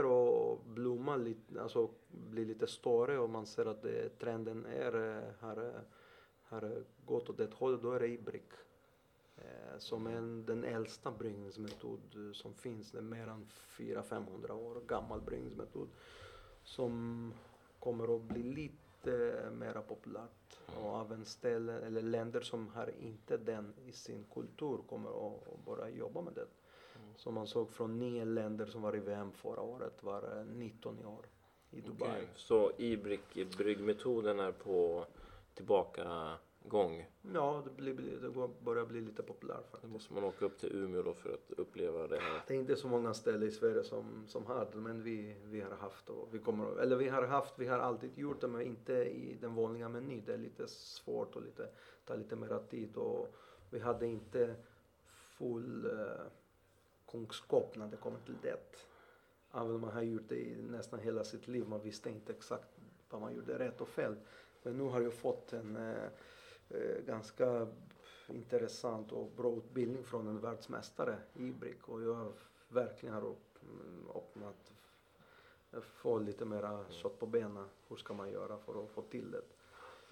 att 0.53 0.65
blomma 0.65 1.15
lite, 1.15 1.61
alltså 1.61 1.89
bli 2.09 2.45
lite 2.45 2.67
större 2.67 3.19
och 3.19 3.29
man 3.29 3.45
ser 3.45 3.65
att 3.65 3.81
det, 3.81 4.09
trenden 4.19 4.65
är, 4.65 4.93
har, 5.39 5.81
har 6.43 6.83
gått 7.05 7.29
åt 7.29 7.37
det 7.37 7.53
hållet, 7.53 7.81
då 7.81 7.91
är 7.91 7.99
det 7.99 8.07
Ibrick. 8.07 8.51
Eh, 9.71 9.79
som 9.79 10.07
är 10.07 10.11
en, 10.11 10.45
den 10.45 10.63
äldsta 10.63 11.11
bryggningsmetod 11.11 11.99
eh, 12.15 12.33
som 12.33 12.53
finns. 12.53 12.91
Det 12.91 12.97
är 12.97 13.01
mer 13.01 13.27
än 13.27 13.47
400-500 13.77 14.51
år 14.51 14.81
gammal 14.87 15.21
bryggningsmetod. 15.21 15.89
Som 16.63 17.33
kommer 17.79 18.15
att 18.15 18.21
bli 18.21 18.43
lite 18.43 19.49
mera 19.51 19.81
populärt. 19.81 20.59
Och 20.83 20.99
även 21.01 21.25
ställen 21.25 21.83
eller 21.83 22.01
länder 22.01 22.41
som 22.41 22.67
har 22.67 22.91
inte 22.99 23.37
den 23.37 23.73
i 23.85 23.91
sin 23.91 24.25
kultur 24.33 24.77
kommer 24.89 25.27
att 25.27 25.65
börja 25.65 25.89
jobba 25.89 26.21
med 26.21 26.33
det. 26.33 26.47
Som 27.15 27.33
man 27.33 27.47
såg 27.47 27.71
från 27.71 27.99
nio 27.99 28.25
länder 28.25 28.65
som 28.65 28.81
var 28.81 28.95
i 28.95 28.99
VM 28.99 29.31
förra 29.31 29.61
året 29.61 30.03
var 30.03 30.37
eh, 30.37 30.45
19 30.45 30.99
i 30.99 31.05
år 31.05 31.25
i 31.71 31.81
Dubai. 31.81 32.09
Okej, 32.09 32.27
Så 32.35 32.71
Ibrick 32.77 33.57
bryggmetoden 33.57 34.39
är 34.39 34.51
på 34.51 35.05
tillbakagång. 36.61 37.05
Ja, 37.33 37.63
det, 37.65 37.71
blir, 37.71 37.93
det 38.21 38.29
börjar 38.63 38.85
bli 38.85 39.01
lite 39.01 39.23
populärt 39.23 39.57
Då 39.57 39.71
faktiskt. 39.71 39.93
måste 39.93 40.13
man 40.13 40.23
åka 40.23 40.45
upp 40.45 40.59
till 40.59 40.75
Umeå 40.75 41.01
då 41.03 41.13
för 41.13 41.33
att 41.33 41.51
uppleva 41.57 42.07
det 42.07 42.19
här. 42.19 42.43
Det 42.47 42.53
är 42.53 42.57
inte 42.57 42.75
så 42.75 42.87
många 42.87 43.13
ställen 43.13 43.47
i 43.47 43.51
Sverige 43.51 43.83
som, 43.83 44.23
som 44.27 44.45
har 44.45 44.67
det, 44.71 44.77
men 44.77 45.03
vi, 45.03 45.35
vi 45.43 45.61
har 45.61 45.75
haft 45.75 46.09
och 46.09 46.27
vi 46.31 46.39
kommer, 46.39 46.79
eller 46.81 46.95
vi 46.95 47.09
har 47.09 47.23
haft, 47.23 47.53
vi 47.59 47.67
har 47.67 47.79
alltid 47.79 48.17
gjort 48.17 48.41
det, 48.41 48.47
men 48.47 48.61
inte 48.61 48.93
i 48.93 49.37
den 49.41 49.55
vanliga 49.55 49.89
menyn. 49.89 50.23
Det 50.25 50.33
är 50.33 50.37
lite 50.37 50.67
svårt 50.67 51.35
och 51.35 51.41
lite, 51.41 51.69
tar 52.05 52.17
lite 52.17 52.35
mera 52.35 52.59
tid 52.59 52.95
och 52.97 53.35
vi 53.69 53.79
hade 53.79 54.07
inte 54.07 54.55
full 55.37 55.85
eh, 55.85 56.25
kunskap 57.11 57.75
när 57.75 57.87
det 57.87 57.97
kommer 57.97 58.19
till 58.19 58.37
det. 58.41 58.75
Även 59.53 59.75
om 59.75 59.81
man 59.81 59.89
har 59.93 60.01
gjort 60.01 60.29
det 60.29 60.35
i 60.35 60.61
nästan 60.61 60.99
hela 60.99 61.23
sitt 61.23 61.47
liv, 61.47 61.67
man 61.67 61.81
visste 61.81 62.09
inte 62.09 62.33
exakt 62.33 62.67
vad 63.09 63.21
man 63.21 63.35
gjorde 63.35 63.59
rätt 63.59 63.81
och 63.81 63.87
fel. 63.87 64.15
Men 64.63 64.77
nu 64.77 64.83
har 64.83 65.01
jag 65.01 65.13
fått 65.13 65.53
en 65.53 65.75
eh, 65.75 66.09
Eh, 66.73 67.03
ganska 67.05 67.67
intressant 68.27 69.11
och 69.11 69.31
bra 69.37 69.55
utbildning 69.57 70.03
från 70.03 70.27
en 70.27 70.39
världsmästare 70.39 71.17
i 71.33 71.51
Brick 71.51 71.87
och 71.87 72.01
jag 72.01 72.33
verkligen 72.69 73.15
har 73.15 73.21
mm, 73.21 73.35
öppnat, 74.15 74.73
få 75.81 76.19
lite 76.19 76.45
mera 76.45 76.85
kött 76.89 77.19
på 77.19 77.25
benen. 77.25 77.65
Hur 77.87 77.95
ska 77.95 78.13
man 78.13 78.31
göra 78.31 78.57
för 78.57 78.83
att 78.83 78.89
få 78.89 79.01
till 79.01 79.31
det? 79.31 79.41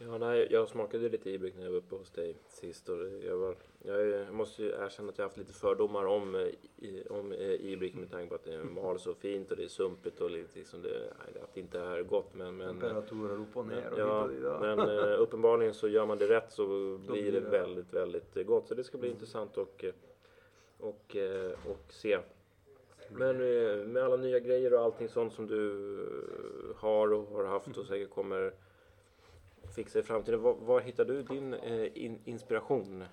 Ja, 0.02 0.18
nej, 0.18 0.48
jag 0.52 0.68
smakade 0.70 1.10
lite 1.10 1.30
Ibrick 1.30 1.56
när 1.56 1.64
jag 1.64 1.72
var 1.72 1.78
uppe 1.78 1.96
hos 1.96 2.12
dig 2.12 2.36
sist 2.48 2.90
och 2.90 2.98
jag, 3.28 3.38
var, 3.38 3.56
jag 3.84 4.08
jag 4.08 4.34
måste 4.34 4.64
ju 4.64 4.70
erkänna 4.70 5.10
att 5.10 5.18
jag 5.18 5.26
haft 5.26 5.38
lite 5.38 5.54
fördomar 5.54 6.06
om, 6.06 6.36
eh, 6.36 6.42
i- 6.78 7.04
om 7.10 7.32
eh, 7.32 7.52
Ibrick 7.72 7.96
med 7.96 8.12
tanke 8.12 8.30
på 8.30 8.36
att 8.36 8.44
det 8.44 8.64
mal 8.64 9.00
så 9.00 9.14
fint 9.14 9.52
och 9.52 9.58
det 9.58 9.64
är 9.64 9.68
sumpigt 9.68 10.22
och 10.22 10.32
lite 10.32 10.60
liksom 10.60 10.82
det, 10.82 11.14
att 11.44 11.54
det 11.54 11.60
inte 11.60 11.80
är 11.80 12.04
gott 12.04 12.34
men, 12.34 12.58
men 12.58 12.80
Temperaturer 12.80 13.42
upp 13.42 13.58
och 13.58 13.68
ner 13.68 13.92
och 13.94 14.00
Ja, 14.00 14.30
men 14.62 14.80
eh, 14.80 15.22
uppenbarligen 15.22 15.74
så 15.74 15.88
gör 15.88 16.06
man 16.06 16.18
det 16.18 16.28
rätt 16.28 16.52
så 16.52 16.98
blir 17.08 17.32
det 17.32 17.40
väldigt, 17.40 17.94
väldigt 17.94 18.48
gott. 18.48 18.68
Så 18.68 18.76
det 18.76 18.84
ska 18.84 18.98
bli 18.98 19.08
Mm. 19.10 19.16
intressant 19.16 19.58
och, 19.58 19.86
och, 20.80 21.16
och 21.70 21.80
se. 21.94 22.20
Men 23.12 23.38
med 23.94 24.04
alla 24.04 24.16
nya 24.16 24.40
grejer 24.40 24.74
och 24.74 24.80
allting 24.80 25.10
sånt 25.10 25.34
som 25.34 25.48
du 25.48 25.98
har 26.76 27.14
och 27.14 27.28
har 27.28 27.46
haft 27.46 27.78
och 27.78 27.86
säkert 27.86 28.10
kommer 28.10 28.54
fixa 29.76 30.00
i 30.00 30.04
framtiden. 30.04 30.42
Var, 30.42 30.54
var 30.54 30.82
hittar 30.82 31.06
du 31.06 31.24
din 31.24 31.54
eh, 31.54 32.06
in, 32.06 32.20
inspiration? 32.26 33.04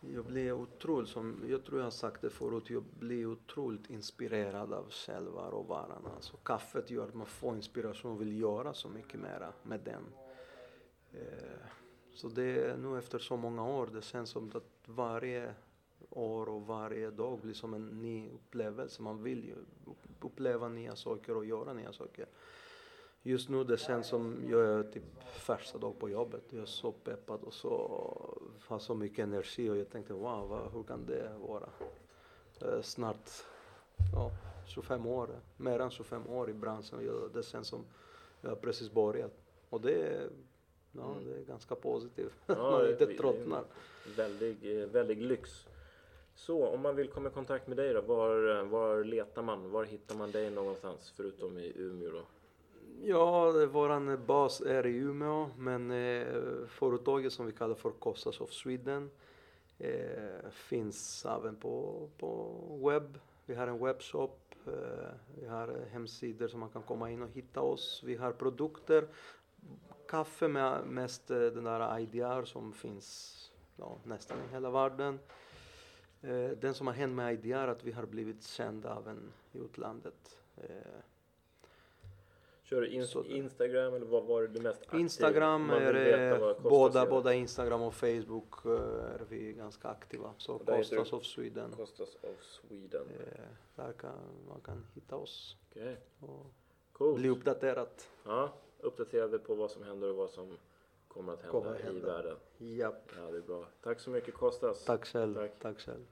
Jag 0.00 0.24
blir 0.24 0.52
otroligt, 0.52 1.08
som 1.08 1.44
jag 1.48 1.64
tror 1.64 1.78
jag 1.78 1.86
har 1.86 1.90
sagt 1.90 2.22
det 2.22 2.30
förut, 2.30 2.70
jag 2.70 2.82
blir 2.98 3.26
otroligt 3.26 3.90
inspirerad 3.90 4.72
av 4.72 4.90
själva 4.90 5.50
råvaran. 5.50 6.06
Alltså 6.16 6.36
kaffet 6.36 6.90
gör 6.90 7.08
att 7.08 7.14
man 7.14 7.26
får 7.26 7.56
inspiration 7.56 8.12
och 8.12 8.20
vill 8.20 8.40
göra 8.40 8.74
så 8.74 8.88
mycket 8.88 9.20
mera 9.20 9.52
med 9.62 9.80
den. 9.80 10.04
Eh, 11.12 11.66
så 12.14 12.28
det 12.28 12.42
är 12.42 12.76
nu 12.76 12.98
efter 12.98 13.18
så 13.18 13.36
många 13.36 13.68
år, 13.68 13.88
det 13.92 14.02
känns 14.02 14.30
som 14.30 14.50
att 14.54 14.64
varje 14.86 15.54
år 16.10 16.48
och 16.48 16.66
varje 16.66 17.10
dag 17.10 17.40
blir 17.40 17.54
som 17.54 17.74
en 17.74 17.86
ny 17.86 18.30
upplevelse. 18.30 19.02
Man 19.02 19.22
vill 19.22 19.44
ju 19.44 19.54
uppleva 20.20 20.68
nya 20.68 20.96
saker 20.96 21.36
och 21.36 21.44
göra 21.44 21.72
nya 21.72 21.92
saker. 21.92 22.26
Just 23.22 23.48
nu 23.48 23.64
det 23.64 23.76
känns 23.76 24.06
som 24.06 24.44
jag 24.50 24.60
är 24.66 24.82
typ 24.82 25.02
första 25.32 25.78
dag 25.78 25.98
på 25.98 26.08
jobbet. 26.10 26.42
Jag 26.50 26.62
är 26.62 26.66
så 26.66 26.92
peppad 26.92 27.40
och 27.42 27.52
så 27.52 27.70
har 28.66 28.78
så 28.78 28.94
mycket 28.94 29.18
energi 29.18 29.70
och 29.70 29.76
jag 29.76 29.90
tänkte 29.90 30.12
wow, 30.12 30.48
vad, 30.48 30.72
hur 30.72 30.82
kan 30.82 31.06
det 31.06 31.32
vara? 31.48 31.68
Eh, 32.60 32.82
snart 32.82 33.30
ja, 34.14 34.30
25 34.66 35.06
år, 35.06 35.28
mer 35.56 35.78
än 35.80 35.90
25 35.90 36.26
år 36.28 36.50
i 36.50 36.52
branschen. 36.52 37.04
Jag, 37.06 37.30
det 37.34 37.42
känns 37.42 37.68
som 37.68 37.84
jag 38.40 38.50
har 38.50 38.56
precis 38.56 38.90
börjat. 38.92 39.32
Och 39.68 39.80
det 39.80 39.92
är, 39.94 40.30
ja, 40.92 41.12
Mm. 41.12 41.24
det 41.24 41.34
är 41.40 41.44
ganska 41.44 41.74
positivt. 41.74 42.34
Ja, 42.46 42.54
Man 42.70 42.90
inte 42.90 43.06
tröttnar. 43.06 43.64
Väldig, 44.16 44.80
eh, 44.82 44.86
väldig 44.88 45.22
lyx. 45.22 45.66
Så 46.34 46.66
om 46.66 46.80
man 46.80 46.96
vill 46.96 47.08
komma 47.08 47.28
i 47.28 47.32
kontakt 47.32 47.66
med 47.66 47.76
dig 47.76 47.92
då, 47.94 48.00
var, 48.00 48.62
var 48.62 49.04
letar 49.04 49.42
man? 49.42 49.70
Var 49.70 49.84
hittar 49.84 50.14
man 50.14 50.30
dig 50.30 50.50
någonstans 50.50 51.12
förutom 51.16 51.58
i 51.58 51.72
Umeå 51.76 52.10
då? 52.10 52.22
Ja, 53.02 53.50
vår 53.52 53.66
våran 53.66 54.26
bas 54.26 54.60
är 54.60 54.86
i 54.86 54.96
Umeå, 54.96 55.50
men 55.58 55.90
eh, 55.90 56.66
företaget 56.66 57.32
som 57.32 57.46
vi 57.46 57.52
kallar 57.52 57.74
för 57.74 57.90
Costas 57.90 58.40
of 58.40 58.52
Sweden 58.52 59.10
eh, 59.78 60.50
finns 60.50 61.26
även 61.26 61.56
på, 61.56 62.08
på 62.18 62.52
webb. 62.84 63.18
Vi 63.46 63.54
har 63.54 63.66
en 63.66 63.84
webbshop, 63.84 64.54
eh, 64.66 65.10
vi 65.40 65.46
har 65.46 65.86
hemsidor 65.90 66.48
som 66.48 66.60
man 66.60 66.68
kan 66.68 66.82
komma 66.82 67.10
in 67.10 67.22
och 67.22 67.28
hitta 67.28 67.60
oss. 67.60 68.02
Vi 68.04 68.16
har 68.16 68.32
produkter, 68.32 69.08
kaffe 70.08 70.48
med 70.48 70.86
mest 70.86 71.30
eh, 71.30 71.38
den 71.38 71.64
där 71.64 71.98
IDR 71.98 72.44
som 72.44 72.72
finns 72.72 73.36
ja, 73.76 73.98
nästan 74.04 74.38
i 74.38 74.52
hela 74.52 74.70
världen. 74.70 75.18
Eh, 76.22 76.50
den 76.50 76.74
som 76.74 76.86
har 76.86 76.94
hänt 76.94 77.14
med 77.14 77.34
IDR 77.34 77.54
är 77.54 77.68
att 77.68 77.84
vi 77.84 77.92
har 77.92 78.06
blivit 78.06 78.42
kända 78.42 78.98
även 78.98 79.32
i 79.52 79.58
utlandet. 79.58 80.38
Eh, 80.56 81.00
Kör 82.70 82.80
du 82.80 82.88
in, 82.88 83.04
Instagram 83.26 83.94
eller 83.94 84.06
vad 84.06 84.24
var 84.24 84.42
du 84.42 84.60
mest 84.62 84.82
aktiv? 84.82 85.00
Instagram 85.00 85.70
är 85.70 86.38
Kostas 86.38 86.62
båda, 86.62 87.06
båda 87.06 87.34
Instagram 87.34 87.82
och 87.82 87.94
Facebook 87.94 88.64
eh, 88.64 88.70
är 89.14 89.22
vi 89.28 89.52
ganska 89.52 89.88
aktiva. 89.88 90.34
Så 90.38 90.58
Kostas 90.58 91.10
du- 91.10 91.16
of 91.16 91.24
Sweden. 91.24 91.72
Kostas 91.76 92.14
of 92.22 92.42
Sweden. 92.42 93.06
Eh, 93.20 93.40
där 93.76 93.92
kan 93.92 94.12
man 94.48 94.60
kan 94.60 94.86
hitta 94.94 95.16
oss 95.16 95.56
Okej, 95.70 95.96
och 96.20 96.46
coolt. 96.92 97.16
bli 97.18 97.28
uppdaterad. 97.28 97.88
Ja, 98.24 98.52
uppdaterade 98.80 99.38
på 99.38 99.54
vad 99.54 99.70
som 99.70 99.82
händer 99.82 100.08
och 100.10 100.16
vad 100.16 100.30
som 100.30 100.56
kommer 101.08 101.32
att 101.32 101.42
hända 101.42 101.52
Kommer 101.60 101.74
att 101.74 101.80
i 101.80 101.82
hända. 101.82 102.06
världen. 102.06 102.36
Japp. 102.58 103.12
Ja, 103.16 103.30
det 103.30 103.36
är 103.36 103.42
bra. 103.42 103.64
Tack 103.82 104.00
så 104.00 104.10
mycket 104.10 104.34
Kostas. 104.34 104.84
Tack 104.84 105.06
själv. 105.06 105.34
Tack. 105.34 105.52
Tack 105.58 105.80
själv. 105.80 106.04